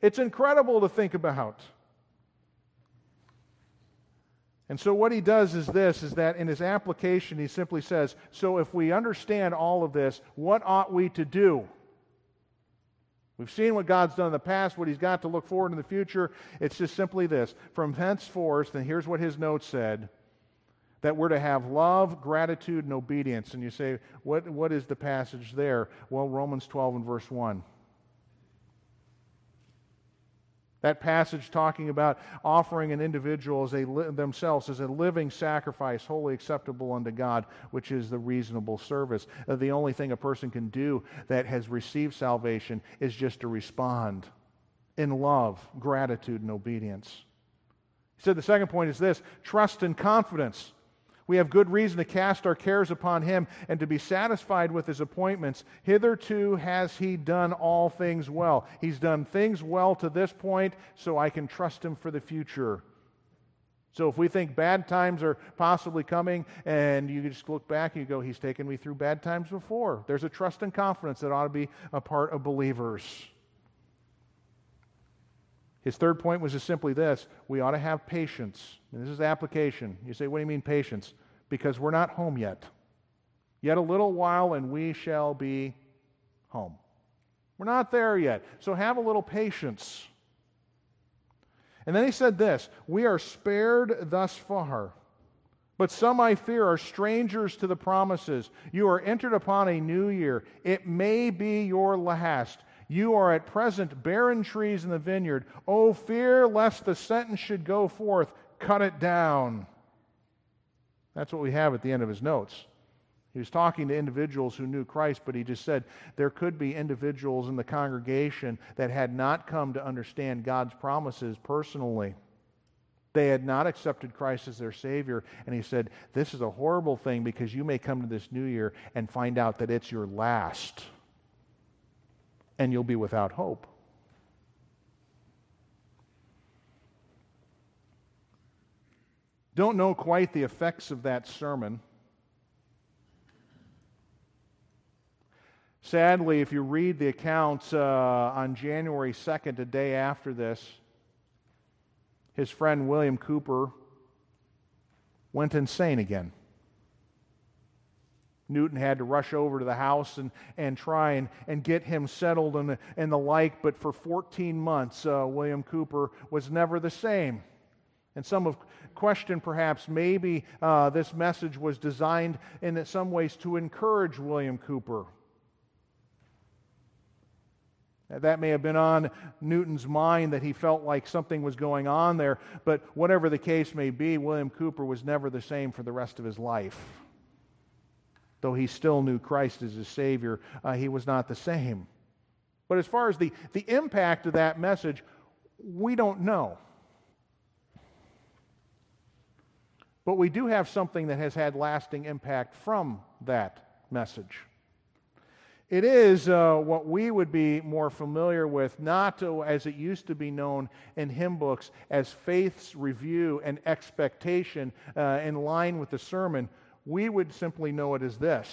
It's 0.00 0.18
incredible 0.18 0.80
to 0.80 0.88
think 0.88 1.14
about. 1.14 1.60
And 4.68 4.78
so 4.78 4.92
what 4.92 5.12
he 5.12 5.20
does 5.20 5.54
is 5.54 5.66
this 5.66 6.02
is 6.02 6.12
that 6.14 6.36
in 6.36 6.46
his 6.46 6.60
application 6.60 7.38
he 7.38 7.46
simply 7.46 7.80
says, 7.80 8.16
so 8.30 8.58
if 8.58 8.74
we 8.74 8.92
understand 8.92 9.54
all 9.54 9.82
of 9.82 9.92
this, 9.92 10.20
what 10.34 10.62
ought 10.64 10.92
we 10.92 11.08
to 11.10 11.24
do? 11.24 11.66
We've 13.38 13.50
seen 13.50 13.74
what 13.74 13.86
God's 13.86 14.16
done 14.16 14.26
in 14.26 14.32
the 14.32 14.38
past, 14.38 14.76
what 14.76 14.88
he's 14.88 14.98
got 14.98 15.22
to 15.22 15.28
look 15.28 15.46
forward 15.46 15.70
in 15.70 15.78
the 15.78 15.84
future. 15.84 16.32
It's 16.60 16.76
just 16.76 16.96
simply 16.96 17.26
this. 17.28 17.54
From 17.72 17.94
henceforth, 17.94 18.74
and 18.74 18.84
here's 18.84 19.06
what 19.06 19.20
his 19.20 19.38
note 19.38 19.62
said, 19.62 20.08
that 21.02 21.16
we're 21.16 21.28
to 21.28 21.38
have 21.38 21.66
love, 21.66 22.20
gratitude, 22.20 22.84
and 22.84 22.92
obedience. 22.92 23.54
And 23.54 23.62
you 23.62 23.70
say, 23.70 24.00
what, 24.24 24.48
what 24.48 24.72
is 24.72 24.84
the 24.84 24.96
passage 24.96 25.52
there? 25.52 25.88
Well, 26.10 26.28
Romans 26.28 26.66
12 26.66 26.96
and 26.96 27.04
verse 27.04 27.30
1. 27.30 27.62
That 30.80 31.00
passage 31.00 31.50
talking 31.50 31.88
about 31.88 32.20
offering 32.44 32.92
an 32.92 33.00
individual 33.00 33.64
as 33.64 33.74
a 33.74 33.84
themselves 33.84 34.68
as 34.68 34.78
a 34.78 34.86
living 34.86 35.28
sacrifice, 35.28 36.04
wholly 36.04 36.34
acceptable 36.34 36.92
unto 36.92 37.10
God, 37.10 37.46
which 37.72 37.90
is 37.90 38.08
the 38.08 38.18
reasonable 38.18 38.78
service. 38.78 39.26
Uh, 39.48 39.56
the 39.56 39.72
only 39.72 39.92
thing 39.92 40.12
a 40.12 40.16
person 40.16 40.50
can 40.50 40.68
do 40.68 41.02
that 41.26 41.46
has 41.46 41.68
received 41.68 42.14
salvation 42.14 42.80
is 43.00 43.14
just 43.14 43.40
to 43.40 43.48
respond 43.48 44.26
in 44.96 45.10
love, 45.10 45.66
gratitude, 45.80 46.42
and 46.42 46.50
obedience. 46.50 47.24
He 48.16 48.22
said 48.22 48.36
the 48.36 48.42
second 48.42 48.68
point 48.68 48.90
is 48.90 48.98
this 48.98 49.22
trust 49.42 49.82
and 49.82 49.96
confidence. 49.96 50.72
We 51.28 51.36
have 51.36 51.50
good 51.50 51.70
reason 51.70 51.98
to 51.98 52.04
cast 52.06 52.46
our 52.46 52.54
cares 52.54 52.90
upon 52.90 53.22
him 53.22 53.46
and 53.68 53.78
to 53.80 53.86
be 53.86 53.98
satisfied 53.98 54.72
with 54.72 54.86
his 54.86 55.00
appointments. 55.00 55.64
Hitherto 55.82 56.56
has 56.56 56.96
he 56.96 57.16
done 57.18 57.52
all 57.52 57.90
things 57.90 58.28
well. 58.30 58.66
He's 58.80 58.98
done 58.98 59.26
things 59.26 59.62
well 59.62 59.94
to 59.96 60.08
this 60.08 60.32
point, 60.32 60.74
so 60.94 61.18
I 61.18 61.28
can 61.28 61.46
trust 61.46 61.84
him 61.84 61.94
for 61.94 62.10
the 62.10 62.20
future. 62.20 62.82
So 63.92 64.08
if 64.08 64.16
we 64.16 64.28
think 64.28 64.56
bad 64.56 64.88
times 64.88 65.22
are 65.22 65.36
possibly 65.56 66.02
coming 66.02 66.46
and 66.64 67.10
you 67.10 67.20
just 67.28 67.48
look 67.48 67.66
back 67.68 67.94
and 67.94 68.02
you 68.02 68.08
go, 68.08 68.20
He's 68.20 68.38
taken 68.38 68.66
me 68.66 68.76
through 68.76 68.94
bad 68.94 69.22
times 69.22 69.48
before, 69.50 70.04
there's 70.06 70.24
a 70.24 70.28
trust 70.28 70.62
and 70.62 70.72
confidence 70.72 71.20
that 71.20 71.32
ought 71.32 71.44
to 71.44 71.48
be 71.50 71.68
a 71.92 72.00
part 72.00 72.32
of 72.32 72.42
believers. 72.42 73.26
His 75.88 75.96
third 75.96 76.18
point 76.18 76.42
was 76.42 76.52
just 76.52 76.66
simply 76.66 76.92
this 76.92 77.28
we 77.48 77.60
ought 77.60 77.70
to 77.70 77.78
have 77.78 78.06
patience. 78.06 78.76
And 78.92 79.02
this 79.02 79.08
is 79.08 79.16
the 79.16 79.24
application. 79.24 79.96
You 80.06 80.12
say, 80.12 80.26
what 80.26 80.36
do 80.36 80.40
you 80.40 80.46
mean 80.46 80.60
patience? 80.60 81.14
Because 81.48 81.80
we're 81.80 81.92
not 81.92 82.10
home 82.10 82.36
yet. 82.36 82.62
Yet 83.62 83.78
a 83.78 83.80
little 83.80 84.12
while 84.12 84.52
and 84.52 84.70
we 84.70 84.92
shall 84.92 85.32
be 85.32 85.74
home. 86.48 86.74
We're 87.56 87.64
not 87.64 87.90
there 87.90 88.18
yet. 88.18 88.44
So 88.60 88.74
have 88.74 88.98
a 88.98 89.00
little 89.00 89.22
patience. 89.22 90.06
And 91.86 91.96
then 91.96 92.04
he 92.04 92.10
said 92.10 92.36
this 92.36 92.68
We 92.86 93.06
are 93.06 93.18
spared 93.18 94.10
thus 94.10 94.36
far. 94.36 94.92
But 95.78 95.90
some, 95.90 96.20
I 96.20 96.34
fear, 96.34 96.66
are 96.66 96.76
strangers 96.76 97.56
to 97.56 97.66
the 97.66 97.76
promises. 97.76 98.50
You 98.72 98.88
are 98.88 99.00
entered 99.00 99.32
upon 99.32 99.68
a 99.68 99.80
new 99.80 100.10
year. 100.10 100.44
It 100.64 100.86
may 100.86 101.30
be 101.30 101.62
your 101.62 101.96
last. 101.96 102.58
You 102.88 103.14
are 103.14 103.34
at 103.34 103.46
present 103.46 104.02
barren 104.02 104.42
trees 104.42 104.84
in 104.84 104.90
the 104.90 104.98
vineyard. 104.98 105.44
Oh, 105.66 105.92
fear 105.92 106.48
lest 106.48 106.86
the 106.86 106.94
sentence 106.94 107.38
should 107.38 107.64
go 107.64 107.86
forth. 107.86 108.32
Cut 108.58 108.80
it 108.80 108.98
down. 108.98 109.66
That's 111.14 111.32
what 111.32 111.42
we 111.42 111.52
have 111.52 111.74
at 111.74 111.82
the 111.82 111.92
end 111.92 112.02
of 112.02 112.08
his 112.08 112.22
notes. 112.22 112.64
He 113.34 113.38
was 113.38 113.50
talking 113.50 113.88
to 113.88 113.96
individuals 113.96 114.56
who 114.56 114.66
knew 114.66 114.86
Christ, 114.86 115.20
but 115.26 115.34
he 115.34 115.44
just 115.44 115.64
said 115.64 115.84
there 116.16 116.30
could 116.30 116.58
be 116.58 116.74
individuals 116.74 117.48
in 117.48 117.56
the 117.56 117.64
congregation 117.64 118.58
that 118.76 118.90
had 118.90 119.14
not 119.14 119.46
come 119.46 119.74
to 119.74 119.84
understand 119.84 120.44
God's 120.44 120.72
promises 120.74 121.36
personally. 121.42 122.14
They 123.12 123.28
had 123.28 123.44
not 123.44 123.66
accepted 123.66 124.14
Christ 124.14 124.48
as 124.48 124.58
their 124.58 124.72
Savior. 124.72 125.24
And 125.46 125.54
he 125.54 125.62
said, 125.62 125.90
This 126.14 126.32
is 126.32 126.40
a 126.40 126.50
horrible 126.50 126.96
thing 126.96 127.22
because 127.22 127.54
you 127.54 127.64
may 127.64 127.78
come 127.78 128.00
to 128.00 128.08
this 128.08 128.28
new 128.30 128.44
year 128.44 128.72
and 128.94 129.10
find 129.10 129.36
out 129.36 129.58
that 129.58 129.70
it's 129.70 129.92
your 129.92 130.06
last 130.06 130.84
and 132.58 132.72
you'll 132.72 132.84
be 132.84 132.96
without 132.96 133.32
hope. 133.32 133.66
Don't 139.54 139.76
know 139.76 139.94
quite 139.94 140.32
the 140.32 140.44
effects 140.44 140.90
of 140.90 141.02
that 141.02 141.26
sermon. 141.26 141.80
Sadly, 145.80 146.40
if 146.40 146.52
you 146.52 146.62
read 146.62 146.98
the 146.98 147.08
accounts 147.08 147.72
uh, 147.72 147.78
on 148.34 148.54
January 148.54 149.12
2nd, 149.12 149.58
a 149.58 149.64
day 149.64 149.94
after 149.94 150.34
this, 150.34 150.64
his 152.34 152.50
friend 152.50 152.88
William 152.88 153.16
Cowper 153.16 153.72
went 155.32 155.54
insane 155.54 155.98
again. 155.98 156.30
Newton 158.48 158.78
had 158.78 158.98
to 158.98 159.04
rush 159.04 159.34
over 159.34 159.58
to 159.58 159.64
the 159.64 159.74
house 159.74 160.18
and, 160.18 160.30
and 160.56 160.76
try 160.76 161.12
and, 161.12 161.28
and 161.46 161.62
get 161.62 161.82
him 161.82 162.06
settled 162.06 162.56
and 162.56 162.78
and 162.96 163.12
the 163.12 163.18
like, 163.18 163.62
but 163.62 163.76
for 163.76 163.92
14 163.92 164.58
months, 164.58 165.04
uh, 165.06 165.26
William 165.26 165.62
Cowper 165.62 166.10
was 166.30 166.50
never 166.50 166.80
the 166.80 166.90
same. 166.90 167.42
And 168.16 168.24
some 168.24 168.46
have 168.46 168.56
questioned 168.94 169.44
perhaps 169.44 169.86
maybe 169.86 170.44
uh, 170.60 170.90
this 170.90 171.14
message 171.14 171.56
was 171.56 171.78
designed 171.78 172.38
in 172.62 172.84
some 172.84 173.10
ways 173.10 173.36
to 173.36 173.56
encourage 173.56 174.18
William 174.18 174.58
Cowper. 174.58 175.06
That 178.10 178.40
may 178.40 178.48
have 178.48 178.62
been 178.62 178.76
on 178.76 179.10
Newton's 179.40 179.86
mind 179.86 180.32
that 180.32 180.42
he 180.42 180.54
felt 180.54 180.82
like 180.82 181.06
something 181.06 181.42
was 181.42 181.56
going 181.56 181.86
on 181.86 182.16
there, 182.16 182.38
but 182.64 182.82
whatever 182.94 183.28
the 183.28 183.38
case 183.38 183.74
may 183.74 183.90
be, 183.90 184.16
William 184.16 184.48
Cowper 184.48 184.84
was 184.84 185.04
never 185.04 185.28
the 185.28 185.42
same 185.42 185.72
for 185.72 185.82
the 185.82 185.92
rest 185.92 186.18
of 186.18 186.24
his 186.24 186.38
life. 186.38 186.78
Though 188.40 188.54
he 188.54 188.66
still 188.66 189.02
knew 189.02 189.18
Christ 189.18 189.62
as 189.62 189.74
his 189.74 189.88
Savior, 189.88 190.40
uh, 190.62 190.74
he 190.74 190.88
was 190.88 191.06
not 191.06 191.28
the 191.28 191.34
same. 191.34 191.86
But 192.68 192.78
as 192.78 192.86
far 192.86 193.08
as 193.08 193.16
the, 193.16 193.32
the 193.52 193.64
impact 193.68 194.26
of 194.26 194.34
that 194.34 194.60
message, 194.60 195.02
we 195.58 195.96
don't 195.96 196.20
know. 196.20 196.58
But 200.04 200.14
we 200.14 200.28
do 200.28 200.46
have 200.46 200.68
something 200.68 201.08
that 201.08 201.18
has 201.18 201.34
had 201.34 201.54
lasting 201.54 202.04
impact 202.04 202.54
from 202.54 203.00
that 203.22 203.82
message. 203.90 204.38
It 205.70 205.84
is 205.84 206.30
uh, 206.30 206.56
what 206.56 206.86
we 206.86 207.10
would 207.10 207.30
be 207.30 207.60
more 207.60 207.90
familiar 207.90 208.48
with, 208.48 208.80
not 208.80 209.18
to, 209.18 209.44
as 209.44 209.66
it 209.66 209.74
used 209.74 210.06
to 210.06 210.14
be 210.14 210.30
known 210.30 210.70
in 210.96 211.10
hymn 211.10 211.36
books 211.36 211.70
as 211.90 212.10
faith's 212.10 212.74
review 212.74 213.42
and 213.44 213.58
expectation 213.66 214.72
uh, 214.96 215.20
in 215.22 215.34
line 215.34 215.78
with 215.78 215.90
the 215.90 215.98
sermon, 215.98 216.48
we 216.88 217.08
would 217.10 217.32
simply 217.34 217.70
know 217.70 217.94
it 217.94 218.02
as 218.02 218.16
this. 218.16 218.48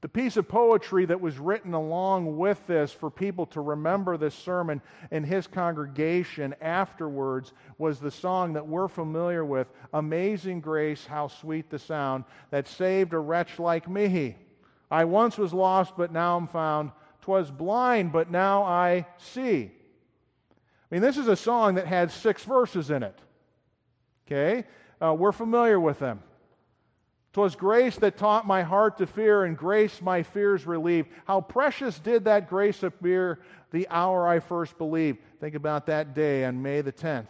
The 0.00 0.08
piece 0.08 0.36
of 0.36 0.46
poetry 0.46 1.04
that 1.06 1.20
was 1.20 1.38
written 1.38 1.74
along 1.74 2.36
with 2.36 2.64
this 2.68 2.92
for 2.92 3.10
people 3.10 3.46
to 3.46 3.60
remember 3.60 4.16
this 4.16 4.36
sermon 4.36 4.80
in 5.10 5.24
his 5.24 5.48
congregation 5.48 6.54
afterwards 6.60 7.52
was 7.78 7.98
the 7.98 8.12
song 8.12 8.52
that 8.52 8.68
we're 8.68 8.86
familiar 8.86 9.44
with 9.44 9.66
Amazing 9.92 10.60
Grace, 10.60 11.04
how 11.04 11.26
sweet 11.26 11.68
the 11.70 11.78
sound 11.80 12.22
that 12.50 12.68
saved 12.68 13.14
a 13.14 13.18
wretch 13.18 13.58
like 13.58 13.88
me. 13.88 14.36
I 14.88 15.06
once 15.06 15.36
was 15.36 15.52
lost, 15.52 15.94
but 15.96 16.12
now 16.12 16.36
I'm 16.36 16.46
found. 16.46 16.92
Twas 17.22 17.50
blind, 17.50 18.12
but 18.12 18.30
now 18.30 18.62
I 18.62 19.06
see. 19.18 19.72
I 20.52 20.94
mean, 20.94 21.02
this 21.02 21.16
is 21.16 21.26
a 21.26 21.34
song 21.34 21.74
that 21.74 21.88
had 21.88 22.12
six 22.12 22.44
verses 22.44 22.92
in 22.92 23.02
it. 23.02 23.18
Okay? 24.26 24.64
Uh, 25.00 25.14
we're 25.14 25.32
familiar 25.32 25.78
with 25.78 25.98
them. 25.98 26.22
"'Twas 27.32 27.54
grace 27.54 27.96
that 27.96 28.16
taught 28.16 28.46
my 28.46 28.62
heart 28.62 28.98
to 28.98 29.06
fear, 29.06 29.44
and 29.44 29.56
grace 29.56 30.00
my 30.00 30.22
fears 30.22 30.66
relieved. 30.66 31.10
How 31.26 31.40
precious 31.40 31.98
did 31.98 32.24
that 32.24 32.48
grace 32.48 32.82
appear 32.82 33.40
the 33.70 33.86
hour 33.90 34.26
I 34.26 34.40
first 34.40 34.78
believed. 34.78 35.18
Think 35.40 35.54
about 35.54 35.86
that 35.86 36.14
day 36.14 36.44
on 36.44 36.62
May 36.62 36.80
the 36.80 36.92
10th, 36.92 37.26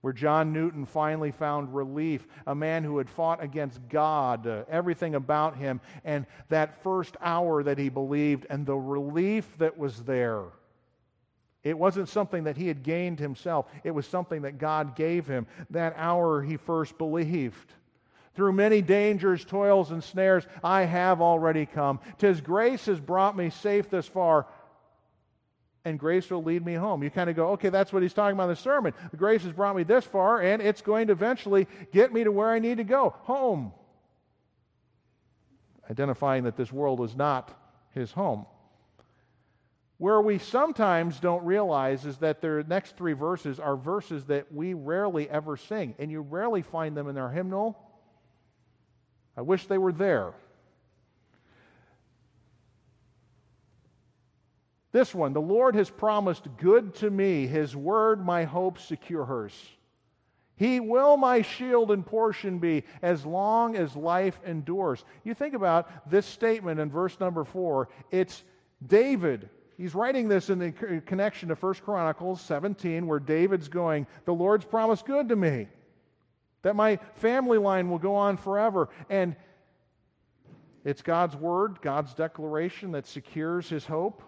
where 0.00 0.12
John 0.12 0.52
Newton 0.52 0.86
finally 0.86 1.32
found 1.32 1.74
relief, 1.74 2.26
a 2.46 2.54
man 2.54 2.84
who 2.84 2.98
had 2.98 3.10
fought 3.10 3.42
against 3.42 3.80
God, 3.88 4.46
uh, 4.46 4.64
everything 4.68 5.14
about 5.14 5.56
him, 5.56 5.80
and 6.04 6.26
that 6.48 6.82
first 6.82 7.16
hour 7.20 7.62
that 7.62 7.78
he 7.78 7.88
believed, 7.88 8.46
and 8.50 8.64
the 8.64 8.76
relief 8.76 9.56
that 9.58 9.76
was 9.76 10.04
there. 10.04 10.44
It 11.66 11.76
wasn't 11.76 12.08
something 12.08 12.44
that 12.44 12.56
he 12.56 12.68
had 12.68 12.84
gained 12.84 13.18
himself, 13.18 13.66
it 13.82 13.90
was 13.90 14.06
something 14.06 14.42
that 14.42 14.58
God 14.58 14.94
gave 14.94 15.26
him. 15.26 15.48
That 15.70 15.94
hour 15.96 16.40
he 16.40 16.56
first 16.56 16.96
believed. 16.96 17.72
Through 18.34 18.52
many 18.52 18.82
dangers, 18.82 19.44
toils, 19.44 19.90
and 19.90 20.04
snares, 20.04 20.46
I 20.62 20.82
have 20.82 21.20
already 21.20 21.66
come. 21.66 21.98
Tis 22.18 22.40
grace 22.40 22.86
has 22.86 23.00
brought 23.00 23.36
me 23.36 23.50
safe 23.50 23.90
this 23.90 24.06
far, 24.06 24.46
and 25.84 25.98
grace 25.98 26.30
will 26.30 26.44
lead 26.44 26.64
me 26.64 26.74
home. 26.74 27.02
You 27.02 27.10
kind 27.10 27.28
of 27.28 27.34
go, 27.34 27.48
okay, 27.54 27.70
that's 27.70 27.92
what 27.92 28.00
he's 28.00 28.14
talking 28.14 28.36
about 28.36 28.44
in 28.44 28.50
the 28.50 28.56
sermon. 28.56 28.94
Grace 29.16 29.42
has 29.42 29.52
brought 29.52 29.74
me 29.74 29.82
this 29.82 30.04
far, 30.04 30.40
and 30.40 30.62
it's 30.62 30.82
going 30.82 31.08
to 31.08 31.14
eventually 31.14 31.66
get 31.90 32.12
me 32.12 32.22
to 32.22 32.30
where 32.30 32.50
I 32.50 32.60
need 32.60 32.76
to 32.76 32.84
go 32.84 33.12
home. 33.22 33.72
Identifying 35.90 36.44
that 36.44 36.56
this 36.56 36.70
world 36.70 37.00
is 37.00 37.16
not 37.16 37.58
his 37.92 38.12
home. 38.12 38.46
Where 39.98 40.20
we 40.20 40.38
sometimes 40.38 41.18
don't 41.20 41.44
realize 41.44 42.04
is 42.04 42.18
that 42.18 42.42
the 42.42 42.64
next 42.68 42.96
three 42.96 43.14
verses 43.14 43.58
are 43.58 43.76
verses 43.76 44.24
that 44.26 44.52
we 44.52 44.74
rarely 44.74 45.28
ever 45.30 45.56
sing, 45.56 45.94
and 45.98 46.10
you 46.10 46.20
rarely 46.20 46.60
find 46.62 46.96
them 46.96 47.08
in 47.08 47.16
our 47.16 47.30
hymnal. 47.30 47.78
I 49.36 49.42
wish 49.42 49.66
they 49.66 49.78
were 49.78 49.92
there. 49.92 50.34
This 54.92 55.14
one, 55.14 55.32
the 55.32 55.40
Lord 55.40 55.74
has 55.74 55.90
promised 55.90 56.46
good 56.58 56.94
to 56.96 57.10
me. 57.10 57.46
His 57.46 57.74
word, 57.74 58.24
my 58.24 58.44
hope 58.44 58.78
secures. 58.78 59.52
He 60.56 60.80
will 60.80 61.18
my 61.18 61.42
shield 61.42 61.90
and 61.90 62.04
portion 62.04 62.58
be 62.58 62.84
as 63.02 63.26
long 63.26 63.76
as 63.76 63.94
life 63.94 64.38
endures. 64.46 65.04
You 65.22 65.34
think 65.34 65.54
about 65.54 66.10
this 66.10 66.24
statement 66.24 66.80
in 66.80 66.90
verse 66.90 67.20
number 67.20 67.44
four. 67.44 67.90
It's 68.10 68.42
David 68.86 69.50
he's 69.76 69.94
writing 69.94 70.28
this 70.28 70.50
in 70.50 70.58
the 70.58 70.72
connection 71.06 71.48
to 71.48 71.54
1 71.54 71.74
Chronicles 71.74 72.40
17, 72.40 73.06
where 73.06 73.18
David's 73.18 73.68
going, 73.68 74.06
The 74.24 74.34
Lord's 74.34 74.64
promised 74.64 75.06
good 75.06 75.28
to 75.28 75.36
me, 75.36 75.68
that 76.62 76.76
my 76.76 76.98
family 77.14 77.58
line 77.58 77.90
will 77.90 77.98
go 77.98 78.14
on 78.14 78.36
forever. 78.36 78.88
And 79.10 79.36
it's 80.84 81.02
God's 81.02 81.34
word, 81.36 81.80
God's 81.82 82.14
declaration 82.14 82.92
that 82.92 83.06
secures 83.06 83.68
his 83.68 83.84
hope. 83.84 84.22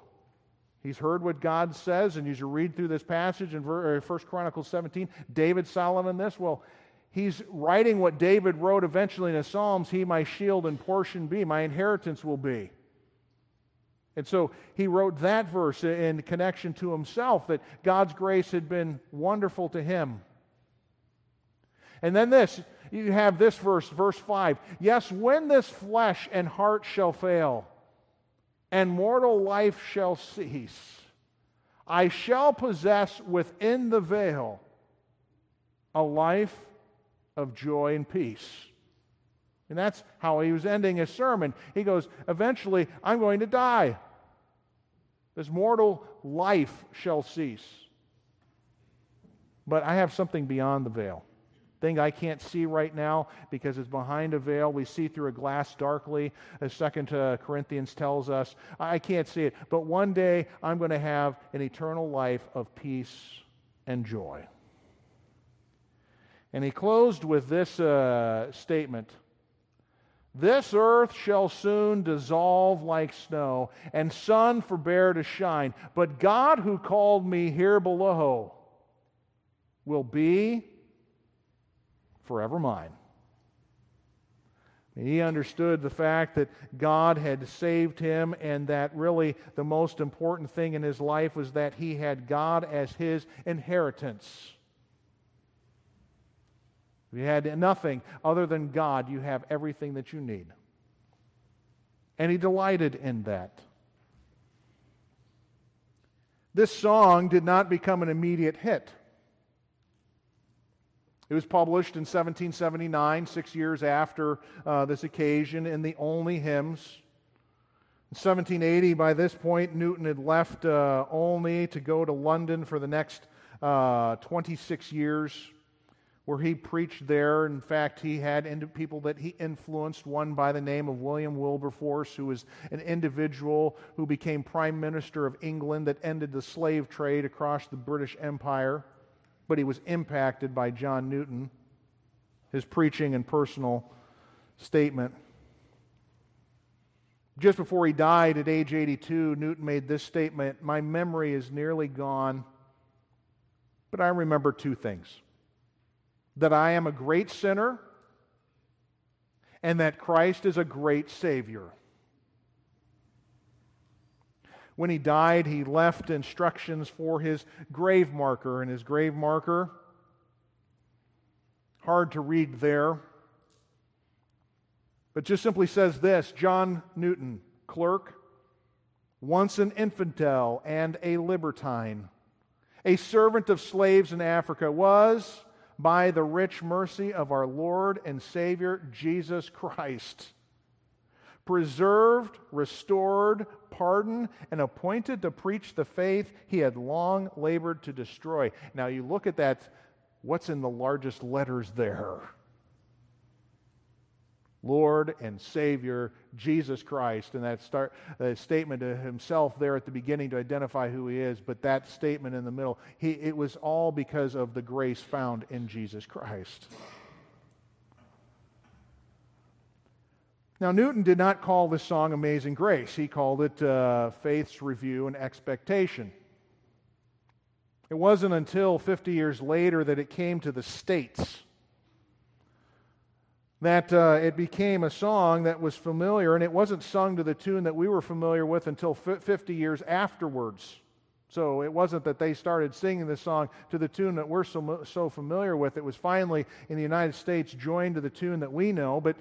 He's 0.82 0.98
heard 0.98 1.22
what 1.22 1.40
God 1.40 1.74
says, 1.74 2.16
and 2.16 2.28
as 2.28 2.38
you 2.38 2.48
read 2.48 2.76
through 2.76 2.88
this 2.88 3.02
passage 3.02 3.54
in 3.54 3.64
1 3.64 3.96
uh, 3.96 4.18
Chronicles 4.18 4.68
17, 4.68 5.08
David, 5.32 5.66
Solomon, 5.66 6.16
this, 6.16 6.38
well, 6.38 6.62
he's 7.10 7.42
writing 7.48 7.98
what 7.98 8.18
David 8.18 8.56
wrote 8.56 8.84
eventually 8.84 9.30
in 9.30 9.36
the 9.36 9.44
Psalms 9.44 9.90
He, 9.90 10.04
my 10.04 10.24
shield 10.24 10.66
and 10.66 10.78
portion 10.78 11.26
be, 11.26 11.44
my 11.44 11.62
inheritance 11.62 12.24
will 12.24 12.36
be. 12.36 12.70
And 14.18 14.26
so 14.26 14.50
he 14.74 14.88
wrote 14.88 15.20
that 15.20 15.48
verse 15.48 15.84
in 15.84 16.22
connection 16.22 16.72
to 16.74 16.90
himself 16.90 17.46
that 17.46 17.62
God's 17.84 18.12
grace 18.14 18.50
had 18.50 18.68
been 18.68 18.98
wonderful 19.12 19.68
to 19.68 19.80
him. 19.80 20.22
And 22.02 22.16
then 22.16 22.28
this, 22.28 22.60
you 22.90 23.12
have 23.12 23.38
this 23.38 23.56
verse, 23.58 23.88
verse 23.88 24.18
5. 24.18 24.58
Yes, 24.80 25.12
when 25.12 25.46
this 25.46 25.68
flesh 25.68 26.28
and 26.32 26.48
heart 26.48 26.84
shall 26.84 27.12
fail, 27.12 27.68
and 28.72 28.90
mortal 28.90 29.40
life 29.40 29.80
shall 29.92 30.16
cease, 30.16 31.00
I 31.86 32.08
shall 32.08 32.52
possess 32.52 33.20
within 33.20 33.88
the 33.88 34.00
veil 34.00 34.60
a 35.94 36.02
life 36.02 36.58
of 37.36 37.54
joy 37.54 37.94
and 37.94 38.08
peace. 38.08 38.48
And 39.68 39.78
that's 39.78 40.02
how 40.18 40.40
he 40.40 40.50
was 40.50 40.66
ending 40.66 40.96
his 40.96 41.10
sermon. 41.10 41.54
He 41.72 41.84
goes, 41.84 42.08
Eventually, 42.26 42.88
I'm 43.04 43.20
going 43.20 43.38
to 43.40 43.46
die. 43.46 43.96
This 45.38 45.48
mortal 45.48 46.04
life 46.24 46.84
shall 46.90 47.22
cease. 47.22 47.64
But 49.68 49.84
I 49.84 49.94
have 49.94 50.12
something 50.12 50.46
beyond 50.46 50.84
the 50.84 50.90
veil. 50.90 51.24
Thing 51.80 52.00
I 52.00 52.10
can't 52.10 52.42
see 52.42 52.66
right 52.66 52.92
now 52.92 53.28
because 53.48 53.78
it's 53.78 53.88
behind 53.88 54.34
a 54.34 54.40
veil. 54.40 54.72
We 54.72 54.84
see 54.84 55.06
through 55.06 55.28
a 55.28 55.32
glass 55.32 55.76
darkly, 55.76 56.32
as 56.60 56.72
Second 56.72 57.12
uh, 57.12 57.36
Corinthians 57.36 57.94
tells 57.94 58.28
us. 58.28 58.56
I 58.80 58.98
can't 58.98 59.28
see 59.28 59.44
it. 59.44 59.54
But 59.70 59.86
one 59.86 60.12
day 60.12 60.48
I'm 60.60 60.76
going 60.76 60.90
to 60.90 60.98
have 60.98 61.36
an 61.52 61.62
eternal 61.62 62.10
life 62.10 62.48
of 62.54 62.74
peace 62.74 63.16
and 63.86 64.04
joy. 64.04 64.44
And 66.52 66.64
he 66.64 66.72
closed 66.72 67.22
with 67.22 67.48
this 67.48 67.78
uh, 67.78 68.50
statement 68.50 69.12
this 70.40 70.72
earth 70.74 71.12
shall 71.14 71.48
soon 71.48 72.02
dissolve 72.02 72.82
like 72.82 73.12
snow, 73.12 73.70
and 73.92 74.12
sun 74.12 74.60
forbear 74.60 75.12
to 75.12 75.22
shine. 75.22 75.74
But 75.94 76.20
God, 76.20 76.60
who 76.60 76.78
called 76.78 77.26
me 77.26 77.50
here 77.50 77.80
below, 77.80 78.54
will 79.84 80.04
be 80.04 80.64
forever 82.24 82.58
mine. 82.58 82.90
He 84.94 85.20
understood 85.20 85.80
the 85.80 85.90
fact 85.90 86.34
that 86.34 86.50
God 86.76 87.18
had 87.18 87.48
saved 87.48 88.00
him, 88.00 88.34
and 88.40 88.66
that 88.66 88.94
really 88.96 89.36
the 89.54 89.64
most 89.64 90.00
important 90.00 90.50
thing 90.50 90.74
in 90.74 90.82
his 90.82 91.00
life 91.00 91.36
was 91.36 91.52
that 91.52 91.74
he 91.74 91.94
had 91.94 92.26
God 92.26 92.64
as 92.64 92.92
his 92.92 93.24
inheritance. 93.46 94.52
If 97.12 97.18
you 97.18 97.24
had 97.24 97.58
nothing 97.58 98.02
other 98.24 98.46
than 98.46 98.70
God, 98.70 99.08
you 99.08 99.20
have 99.20 99.44
everything 99.48 99.94
that 99.94 100.12
you 100.12 100.20
need. 100.20 100.46
And 102.18 102.30
he 102.30 102.36
delighted 102.36 102.96
in 102.96 103.22
that. 103.22 103.60
This 106.54 106.74
song 106.74 107.28
did 107.28 107.44
not 107.44 107.70
become 107.70 108.02
an 108.02 108.08
immediate 108.08 108.56
hit. 108.56 108.90
It 111.30 111.34
was 111.34 111.44
published 111.44 111.94
in 111.94 112.00
1779, 112.00 113.26
six 113.26 113.54
years 113.54 113.82
after 113.82 114.40
uh, 114.66 114.84
this 114.86 115.04
occasion, 115.04 115.66
in 115.66 115.82
the 115.82 115.94
Olney 115.98 116.38
Hymns. 116.38 116.98
In 118.10 118.16
1780, 118.16 118.94
by 118.94 119.12
this 119.12 119.34
point, 119.34 119.74
Newton 119.74 120.06
had 120.06 120.18
left 120.18 120.64
uh, 120.64 121.04
Olney 121.10 121.66
to 121.68 121.80
go 121.80 122.04
to 122.04 122.12
London 122.12 122.64
for 122.64 122.78
the 122.78 122.86
next 122.86 123.28
uh, 123.60 124.16
26 124.16 124.90
years 124.92 125.50
where 126.28 126.36
he 126.36 126.54
preached 126.54 127.06
there. 127.06 127.46
In 127.46 127.58
fact, 127.58 128.00
he 128.00 128.18
had 128.18 128.74
people 128.74 129.00
that 129.00 129.18
he 129.18 129.34
influenced, 129.40 130.04
one 130.06 130.34
by 130.34 130.52
the 130.52 130.60
name 130.60 130.86
of 130.86 131.00
William 131.00 131.38
Wilberforce, 131.38 132.14
who 132.14 132.26
was 132.26 132.44
an 132.70 132.80
individual 132.80 133.78
who 133.96 134.04
became 134.04 134.42
Prime 134.42 134.78
Minister 134.78 135.24
of 135.24 135.38
England 135.40 135.86
that 135.86 135.96
ended 136.02 136.30
the 136.30 136.42
slave 136.42 136.86
trade 136.90 137.24
across 137.24 137.66
the 137.66 137.76
British 137.76 138.14
Empire. 138.20 138.84
But 139.48 139.56
he 139.56 139.64
was 139.64 139.80
impacted 139.86 140.54
by 140.54 140.70
John 140.70 141.08
Newton, 141.08 141.48
his 142.52 142.66
preaching 142.66 143.14
and 143.14 143.26
personal 143.26 143.90
statement. 144.58 145.14
Just 147.38 147.56
before 147.56 147.86
he 147.86 147.94
died 147.94 148.36
at 148.36 148.48
age 148.48 148.74
82, 148.74 149.34
Newton 149.36 149.64
made 149.64 149.88
this 149.88 150.02
statement 150.02 150.62
My 150.62 150.82
memory 150.82 151.32
is 151.32 151.50
nearly 151.50 151.88
gone, 151.88 152.44
but 153.90 154.02
I 154.02 154.08
remember 154.08 154.52
two 154.52 154.74
things 154.74 155.08
that 156.38 156.52
I 156.52 156.72
am 156.72 156.86
a 156.86 156.92
great 156.92 157.30
sinner 157.30 157.78
and 159.62 159.80
that 159.80 159.98
Christ 159.98 160.46
is 160.46 160.56
a 160.56 160.64
great 160.64 161.10
Savior. 161.10 161.68
When 164.76 164.90
he 164.90 164.98
died, 164.98 165.46
he 165.46 165.64
left 165.64 166.10
instructions 166.10 166.88
for 166.88 167.18
his 167.18 167.44
grave 167.72 168.12
marker, 168.12 168.62
and 168.62 168.70
his 168.70 168.84
grave 168.84 169.12
marker, 169.12 169.70
hard 171.78 172.12
to 172.12 172.20
read 172.20 172.60
there, 172.60 173.00
but 175.14 175.24
just 175.24 175.42
simply 175.42 175.66
says 175.66 175.98
this 175.98 176.30
John 176.30 176.84
Newton, 176.94 177.40
clerk, 177.66 178.14
once 179.20 179.58
an 179.58 179.72
infidel 179.72 180.62
and 180.64 180.96
a 181.02 181.16
libertine, 181.16 182.08
a 182.84 182.94
servant 182.94 183.50
of 183.50 183.60
slaves 183.60 184.12
in 184.12 184.20
Africa, 184.20 184.70
was 184.70 185.42
by 185.78 186.10
the 186.10 186.22
rich 186.22 186.62
mercy 186.62 187.12
of 187.12 187.30
our 187.30 187.46
Lord 187.46 188.00
and 188.04 188.20
Savior 188.20 188.82
Jesus 188.92 189.48
Christ, 189.48 190.32
preserved, 191.44 192.38
restored, 192.52 193.46
pardoned, 193.70 194.28
and 194.50 194.60
appointed 194.60 195.22
to 195.22 195.30
preach 195.30 195.74
the 195.74 195.84
faith 195.84 196.32
he 196.46 196.58
had 196.58 196.76
long 196.76 197.30
labored 197.36 197.82
to 197.84 197.92
destroy. 197.92 198.50
Now, 198.74 198.86
you 198.88 199.06
look 199.06 199.26
at 199.26 199.36
that, 199.36 199.72
what's 200.22 200.48
in 200.48 200.60
the 200.60 200.68
largest 200.68 201.22
letters 201.22 201.70
there? 201.76 202.20
Lord 204.68 205.14
and 205.20 205.40
Savior, 205.40 206.12
Jesus 206.36 206.82
Christ. 206.82 207.34
And 207.34 207.42
that 207.42 207.62
start, 207.62 207.92
uh, 208.20 208.34
statement 208.34 208.80
to 208.80 208.96
himself 208.96 209.58
there 209.58 209.74
at 209.74 209.84
the 209.84 209.90
beginning 209.90 210.30
to 210.30 210.36
identify 210.36 210.90
who 210.90 211.08
he 211.08 211.18
is, 211.18 211.40
but 211.40 211.62
that 211.62 211.88
statement 211.88 212.34
in 212.34 212.44
the 212.44 212.50
middle, 212.50 212.78
he, 212.98 213.12
it 213.12 213.36
was 213.36 213.56
all 213.56 213.90
because 213.90 214.34
of 214.34 214.54
the 214.54 214.62
grace 214.62 215.00
found 215.00 215.46
in 215.50 215.66
Jesus 215.66 216.06
Christ. 216.06 216.68
Now, 220.60 220.72
Newton 220.72 221.04
did 221.04 221.18
not 221.18 221.40
call 221.40 221.68
this 221.68 221.84
song 221.84 222.12
Amazing 222.12 222.54
Grace. 222.54 222.94
He 222.94 223.06
called 223.06 223.42
it 223.42 223.62
uh, 223.62 224.10
Faith's 224.10 224.60
Review 224.60 225.06
and 225.06 225.16
Expectation. 225.16 226.12
It 227.90 227.94
wasn't 227.94 228.34
until 228.34 228.78
50 228.78 229.12
years 229.12 229.40
later 229.40 229.82
that 229.84 229.98
it 229.98 230.10
came 230.10 230.40
to 230.40 230.52
the 230.52 230.62
States 230.62 231.38
that 233.60 233.92
uh, 233.92 234.20
it 234.22 234.36
became 234.36 234.84
a 234.84 234.90
song 234.90 235.42
that 235.44 235.60
was 235.60 235.74
familiar, 235.74 236.34
and 236.34 236.44
it 236.44 236.52
wasn't 236.52 236.82
sung 236.82 237.16
to 237.16 237.24
the 237.24 237.34
tune 237.34 237.64
that 237.64 237.74
we 237.74 237.88
were 237.88 238.00
familiar 238.00 238.46
with 238.46 238.68
until 238.68 238.94
50 238.94 239.54
years 239.54 239.82
afterwards. 239.82 240.76
So 241.30 241.62
it 241.62 241.72
wasn't 241.72 242.04
that 242.04 242.18
they 242.18 242.32
started 242.32 242.74
singing 242.74 243.06
this 243.06 243.20
song 243.20 243.50
to 243.70 243.78
the 243.78 243.88
tune 243.88 244.14
that 244.14 244.28
we're 244.28 244.44
so, 244.44 244.80
so 244.84 245.10
familiar 245.10 245.56
with. 245.56 245.76
It 245.76 245.84
was 245.84 245.96
finally 245.96 246.46
in 246.68 246.76
the 246.76 246.82
United 246.82 247.14
States 247.14 247.52
joined 247.52 247.96
to 247.96 248.00
the 248.00 248.08
tune 248.08 248.40
that 248.40 248.52
we 248.52 248.72
know. 248.72 249.00
But 249.00 249.16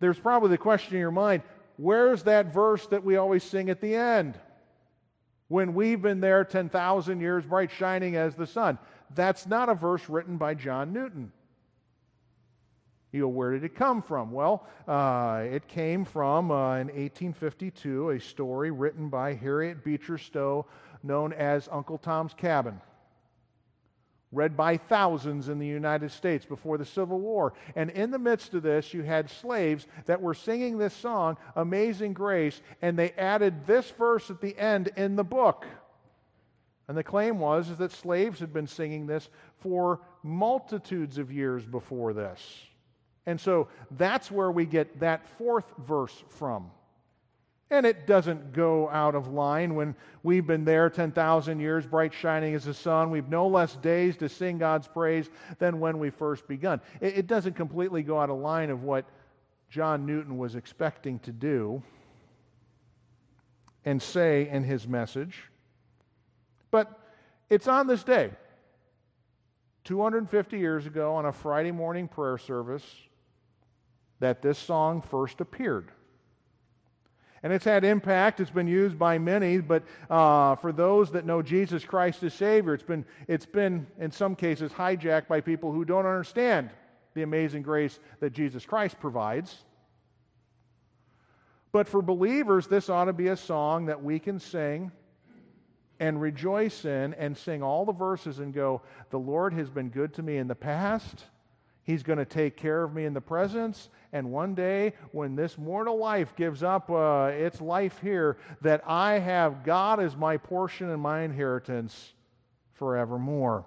there's 0.00 0.18
probably 0.18 0.48
the 0.48 0.58
question 0.58 0.94
in 0.94 1.00
your 1.00 1.12
mind 1.12 1.42
where's 1.76 2.24
that 2.24 2.52
verse 2.52 2.86
that 2.86 3.04
we 3.04 3.16
always 3.16 3.44
sing 3.44 3.70
at 3.70 3.80
the 3.80 3.94
end? 3.94 4.38
When 5.48 5.74
we've 5.74 6.00
been 6.00 6.20
there 6.20 6.44
10,000 6.44 7.20
years, 7.20 7.44
bright 7.44 7.70
shining 7.70 8.16
as 8.16 8.34
the 8.34 8.46
sun. 8.46 8.78
That's 9.14 9.46
not 9.46 9.68
a 9.68 9.74
verse 9.74 10.08
written 10.08 10.36
by 10.36 10.54
John 10.54 10.92
Newton. 10.92 11.30
You 13.14 13.20
know, 13.20 13.28
where 13.28 13.52
did 13.52 13.62
it 13.62 13.76
come 13.76 14.02
from? 14.02 14.32
Well, 14.32 14.66
uh, 14.88 15.44
it 15.48 15.68
came 15.68 16.04
from, 16.04 16.50
uh, 16.50 16.78
in 16.78 16.88
1852, 16.88 18.10
a 18.10 18.18
story 18.18 18.72
written 18.72 19.08
by 19.08 19.34
Harriet 19.34 19.84
Beecher 19.84 20.18
Stowe 20.18 20.66
known 21.04 21.32
as 21.32 21.68
Uncle 21.70 21.96
Tom's 21.96 22.34
Cabin 22.34 22.80
read 24.32 24.56
by 24.56 24.76
thousands 24.76 25.48
in 25.48 25.60
the 25.60 25.66
United 25.66 26.10
States 26.10 26.44
before 26.44 26.76
the 26.76 26.84
Civil 26.84 27.20
War. 27.20 27.52
And 27.76 27.88
in 27.90 28.10
the 28.10 28.18
midst 28.18 28.52
of 28.54 28.64
this, 28.64 28.92
you 28.92 29.04
had 29.04 29.30
slaves 29.30 29.86
that 30.06 30.20
were 30.20 30.34
singing 30.34 30.76
this 30.76 30.92
song, 30.92 31.36
Amazing 31.54 32.14
Grace, 32.14 32.60
and 32.82 32.98
they 32.98 33.12
added 33.12 33.64
this 33.64 33.88
verse 33.92 34.28
at 34.28 34.40
the 34.40 34.58
end 34.58 34.90
in 34.96 35.14
the 35.14 35.22
book. 35.22 35.66
And 36.88 36.98
the 36.98 37.04
claim 37.04 37.38
was 37.38 37.70
is 37.70 37.78
that 37.78 37.92
slaves 37.92 38.40
had 38.40 38.52
been 38.52 38.66
singing 38.66 39.06
this 39.06 39.30
for 39.60 40.00
multitudes 40.24 41.16
of 41.16 41.30
years 41.30 41.64
before 41.64 42.12
this. 42.12 42.66
And 43.26 43.40
so 43.40 43.68
that's 43.92 44.30
where 44.30 44.50
we 44.50 44.66
get 44.66 45.00
that 45.00 45.26
fourth 45.38 45.72
verse 45.78 46.24
from. 46.28 46.70
And 47.70 47.86
it 47.86 48.06
doesn't 48.06 48.52
go 48.52 48.90
out 48.90 49.14
of 49.14 49.28
line 49.28 49.74
when 49.74 49.96
we've 50.22 50.46
been 50.46 50.64
there 50.64 50.90
10,000 50.90 51.58
years, 51.58 51.86
bright 51.86 52.12
shining 52.12 52.54
as 52.54 52.64
the 52.64 52.74
sun. 52.74 53.10
We've 53.10 53.28
no 53.28 53.46
less 53.48 53.76
days 53.76 54.16
to 54.18 54.28
sing 54.28 54.58
God's 54.58 54.86
praise 54.86 55.30
than 55.58 55.80
when 55.80 55.98
we 55.98 56.10
first 56.10 56.46
begun. 56.46 56.80
It, 57.00 57.26
doesn't 57.26 57.54
completely 57.54 58.02
go 58.02 58.20
out 58.20 58.28
of 58.28 58.38
line 58.38 58.68
of 58.68 58.82
what 58.82 59.06
John 59.70 60.04
Newton 60.04 60.36
was 60.36 60.56
expecting 60.56 61.18
to 61.20 61.32
do 61.32 61.82
and 63.84 64.00
say 64.00 64.48
in 64.48 64.62
his 64.62 64.86
message. 64.86 65.44
But 66.70 66.96
it's 67.48 67.66
on 67.66 67.86
this 67.86 68.04
day, 68.04 68.30
250 69.84 70.58
years 70.58 70.86
ago, 70.86 71.14
on 71.14 71.26
a 71.26 71.32
Friday 71.32 71.72
morning 71.72 72.08
prayer 72.08 72.38
service 72.38 72.84
that 74.20 74.42
this 74.42 74.58
song 74.58 75.02
first 75.02 75.40
appeared. 75.40 75.90
And 77.42 77.52
it's 77.52 77.66
had 77.66 77.84
impact. 77.84 78.40
It's 78.40 78.50
been 78.50 78.66
used 78.66 78.98
by 78.98 79.18
many, 79.18 79.58
but 79.58 79.82
uh, 80.08 80.56
for 80.56 80.72
those 80.72 81.10
that 81.12 81.26
know 81.26 81.42
Jesus 81.42 81.84
Christ 81.84 82.22
as 82.22 82.32
Savior, 82.32 82.72
it's 82.72 82.82
been, 82.82 83.04
it's 83.28 83.44
been, 83.44 83.86
in 83.98 84.10
some 84.10 84.34
cases, 84.34 84.72
hijacked 84.72 85.28
by 85.28 85.42
people 85.42 85.70
who 85.70 85.84
don't 85.84 86.06
understand 86.06 86.70
the 87.12 87.22
amazing 87.22 87.62
grace 87.62 88.00
that 88.20 88.32
Jesus 88.32 88.64
Christ 88.64 88.98
provides. 88.98 89.58
But 91.70 91.86
for 91.86 92.00
believers, 92.00 92.66
this 92.66 92.88
ought 92.88 93.06
to 93.06 93.12
be 93.12 93.28
a 93.28 93.36
song 93.36 93.86
that 93.86 94.02
we 94.02 94.18
can 94.18 94.38
sing 94.38 94.90
and 96.00 96.20
rejoice 96.20 96.84
in 96.84 97.12
and 97.14 97.36
sing 97.36 97.62
all 97.62 97.84
the 97.84 97.92
verses 97.92 98.38
and 98.38 98.54
go, 98.54 98.80
The 99.10 99.18
Lord 99.18 99.52
has 99.52 99.68
been 99.68 99.90
good 99.90 100.14
to 100.14 100.22
me 100.22 100.38
in 100.38 100.48
the 100.48 100.54
past. 100.54 101.24
He's 101.84 102.02
going 102.02 102.18
to 102.18 102.24
take 102.24 102.56
care 102.56 102.82
of 102.82 102.94
me 102.94 103.04
in 103.04 103.12
the 103.12 103.20
presence. 103.20 103.90
And 104.12 104.32
one 104.32 104.54
day, 104.54 104.94
when 105.12 105.36
this 105.36 105.58
mortal 105.58 105.98
life 105.98 106.34
gives 106.34 106.62
up 106.62 106.90
uh, 106.90 107.30
its 107.32 107.60
life 107.60 107.98
here, 108.02 108.38
that 108.62 108.82
I 108.86 109.18
have 109.18 109.64
God 109.64 110.00
as 110.00 110.16
my 110.16 110.38
portion 110.38 110.90
and 110.90 111.00
my 111.00 111.22
inheritance 111.22 112.14
forevermore. 112.72 113.66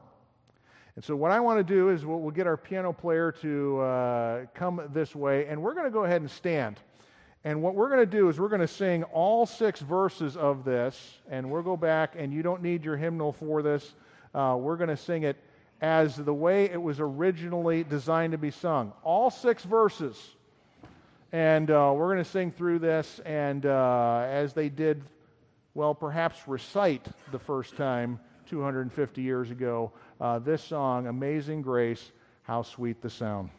And 0.96 1.06
so, 1.06 1.16
what 1.16 1.30
I 1.30 1.40
want 1.40 1.60
to 1.60 1.64
do 1.64 1.90
is 1.90 2.08
we'll, 2.08 2.20
we'll 2.20 2.32
get 2.32 2.48
our 2.48 2.58
piano 2.58 2.92
player 2.92 3.32
to 3.34 3.80
uh, 3.82 4.46
come 4.56 4.82
this 4.94 5.16
way, 5.16 5.46
and 5.46 5.62
we're 5.62 5.76
going 5.76 5.86
to 5.86 5.92
go 5.92 6.06
ahead 6.06 6.22
and 6.22 6.32
stand. 6.32 6.80
And 7.44 7.62
what 7.62 7.76
we're 7.76 7.90
going 7.90 8.00
to 8.00 8.06
do 8.18 8.30
is 8.30 8.40
we're 8.40 8.50
going 8.50 8.62
to 8.62 8.68
sing 8.68 9.04
all 9.04 9.46
six 9.46 9.80
verses 9.80 10.36
of 10.36 10.66
this, 10.66 11.20
and 11.30 11.52
we'll 11.52 11.62
go 11.62 11.78
back, 11.78 12.16
and 12.18 12.34
you 12.34 12.42
don't 12.42 12.64
need 12.64 12.84
your 12.84 12.98
hymnal 12.98 13.32
for 13.32 13.62
this. 13.62 13.94
Uh, 14.34 14.58
we're 14.60 14.76
going 14.76 14.90
to 14.90 14.98
sing 14.98 15.22
it 15.22 15.38
as 15.82 16.16
the 16.16 16.34
way 16.34 16.66
it 16.66 16.82
was 16.82 17.00
originally 17.00 17.84
designed 17.84 18.32
to 18.32 18.38
be 18.38 18.52
sung. 18.52 18.94
All 19.04 19.30
six 19.30 19.64
verses. 19.64 20.18
And 21.32 21.70
uh, 21.70 21.94
we're 21.96 22.14
going 22.14 22.24
to 22.24 22.30
sing 22.30 22.52
through 22.52 22.80
this, 22.80 23.20
and 23.26 23.66
uh, 23.66 24.26
as 24.30 24.54
they 24.54 24.70
did, 24.70 25.04
well, 25.74 25.94
perhaps 25.94 26.48
recite 26.48 27.06
the 27.32 27.40
first 27.40 27.76
time 27.76 28.20
250 28.50 29.22
years 29.22 29.52
ago, 29.52 29.92
uh, 30.22 30.40
this 30.40 30.64
song, 30.64 31.08
Amazing 31.08 31.62
Grace, 31.62 32.12
How 32.44 32.62
Sweet 32.62 33.02
the 33.02 33.10
Sound. 33.10 33.50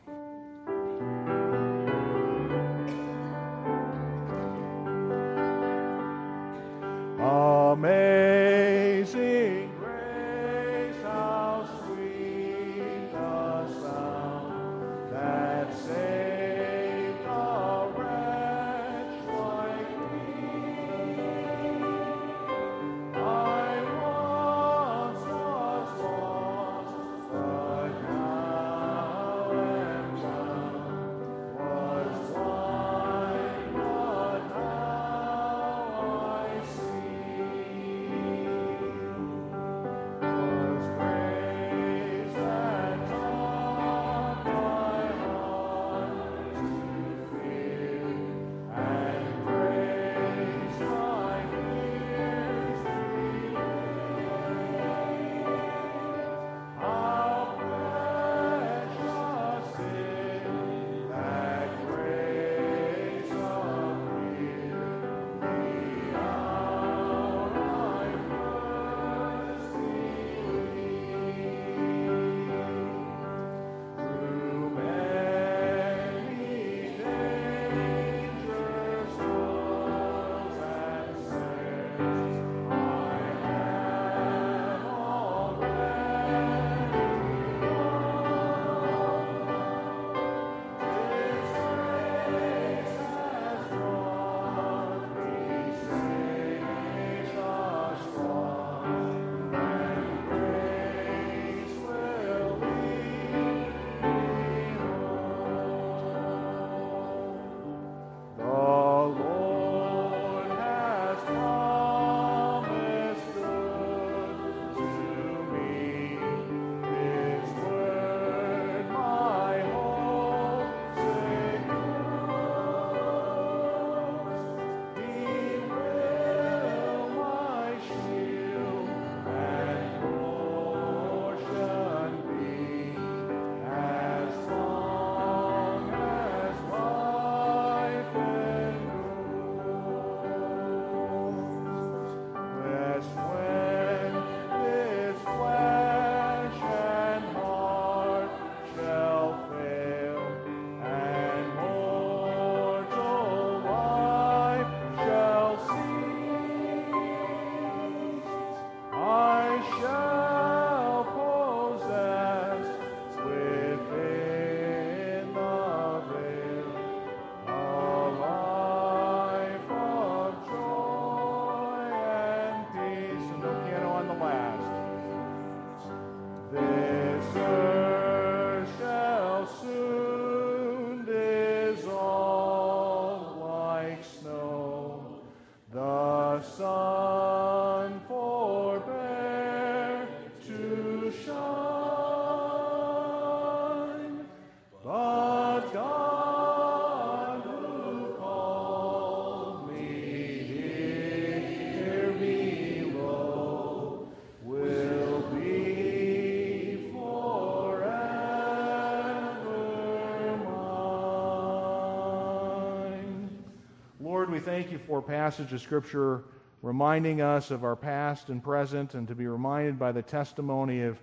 For 214.89 215.03
passage 215.03 215.53
of 215.53 215.61
Scripture 215.61 216.25
reminding 216.63 217.21
us 217.21 217.51
of 217.51 217.63
our 217.63 217.77
past 217.77 218.31
and 218.31 218.43
present, 218.43 218.95
and 218.95 219.07
to 219.07 219.15
be 219.15 219.27
reminded 219.27 219.79
by 219.79 219.93
the 219.93 220.01
testimony 220.01 220.81
of 220.81 220.99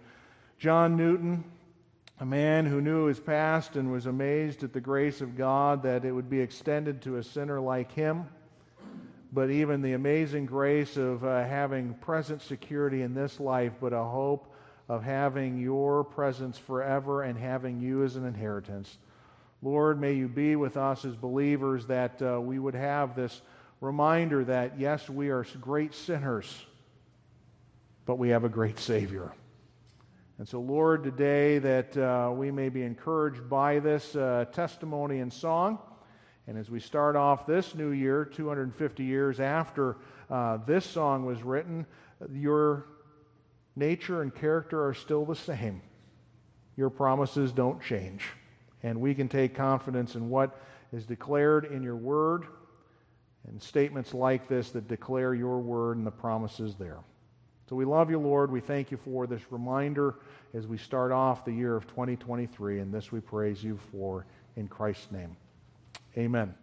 John 0.57 0.97
Newton, 0.97 1.43
a 2.19 2.25
man 2.25 2.65
who 2.65 2.81
knew 2.81 3.05
his 3.05 3.19
past 3.19 3.75
and 3.75 3.91
was 3.91 4.07
amazed 4.07 4.63
at 4.63 4.73
the 4.73 4.81
grace 4.81 5.21
of 5.21 5.37
God 5.37 5.83
that 5.83 6.03
it 6.03 6.11
would 6.11 6.31
be 6.31 6.39
extended 6.39 7.03
to 7.03 7.17
a 7.17 7.23
sinner 7.23 7.59
like 7.61 7.91
him. 7.91 8.25
But 9.31 9.51
even 9.51 9.83
the 9.83 9.93
amazing 9.93 10.47
grace 10.47 10.97
of 10.97 11.23
uh, 11.23 11.43
having 11.43 11.93
present 11.93 12.41
security 12.41 13.03
in 13.03 13.13
this 13.13 13.39
life, 13.39 13.73
but 13.79 13.93
a 13.93 14.03
hope 14.03 14.51
of 14.89 15.03
having 15.03 15.59
your 15.59 16.03
presence 16.03 16.57
forever 16.57 17.21
and 17.21 17.37
having 17.37 17.79
you 17.79 18.03
as 18.03 18.15
an 18.15 18.25
inheritance. 18.25 18.97
Lord, 19.61 20.01
may 20.01 20.13
you 20.13 20.27
be 20.27 20.55
with 20.55 20.75
us 20.75 21.05
as 21.05 21.15
believers 21.15 21.85
that 21.85 22.19
uh, 22.19 22.41
we 22.41 22.57
would 22.57 22.75
have 22.75 23.15
this 23.15 23.41
reminder 23.81 24.43
that, 24.45 24.79
yes, 24.79 25.09
we 25.09 25.29
are 25.29 25.45
great 25.61 25.93
sinners, 25.93 26.65
but 28.05 28.17
we 28.17 28.29
have 28.29 28.43
a 28.43 28.49
great 28.49 28.79
Savior. 28.79 29.33
And 30.37 30.47
so, 30.47 30.59
Lord, 30.59 31.03
today 31.03 31.59
that 31.59 31.97
uh, 31.97 32.31
we 32.33 32.51
may 32.51 32.69
be 32.69 32.83
encouraged 32.83 33.49
by 33.49 33.79
this 33.79 34.15
uh, 34.15 34.45
testimony 34.51 35.19
and 35.19 35.31
song. 35.31 35.79
And 36.47 36.57
as 36.57 36.69
we 36.69 36.79
start 36.79 37.15
off 37.15 37.47
this 37.47 37.73
new 37.73 37.91
year, 37.91 38.25
250 38.25 39.03
years 39.03 39.39
after 39.39 39.97
uh, 40.29 40.57
this 40.65 40.85
song 40.85 41.25
was 41.25 41.41
written, 41.41 41.85
your 42.31 42.85
nature 43.75 44.21
and 44.21 44.33
character 44.33 44.85
are 44.85 44.93
still 44.93 45.25
the 45.25 45.35
same. 45.35 45.81
Your 46.75 46.89
promises 46.89 47.51
don't 47.51 47.81
change. 47.81 48.25
And 48.83 48.99
we 48.99 49.15
can 49.15 49.29
take 49.29 49.55
confidence 49.55 50.15
in 50.15 50.29
what 50.29 50.59
is 50.91 51.05
declared 51.05 51.65
in 51.65 51.81
your 51.81 51.95
word 51.95 52.45
and 53.47 53.61
statements 53.61 54.13
like 54.13 54.47
this 54.47 54.71
that 54.71 54.87
declare 54.87 55.33
your 55.33 55.59
word 55.59 55.97
and 55.97 56.05
the 56.05 56.11
promises 56.11 56.75
there. 56.75 56.99
So 57.69 57.75
we 57.75 57.85
love 57.85 58.09
you, 58.09 58.19
Lord. 58.19 58.51
We 58.51 58.59
thank 58.59 58.91
you 58.91 58.97
for 58.97 59.25
this 59.25 59.41
reminder 59.49 60.15
as 60.53 60.67
we 60.67 60.77
start 60.77 61.11
off 61.11 61.45
the 61.45 61.51
year 61.51 61.75
of 61.75 61.87
2023. 61.87 62.79
And 62.79 62.93
this 62.93 63.11
we 63.11 63.19
praise 63.19 63.63
you 63.63 63.79
for 63.91 64.25
in 64.55 64.67
Christ's 64.67 65.11
name. 65.11 65.35
Amen. 66.17 66.53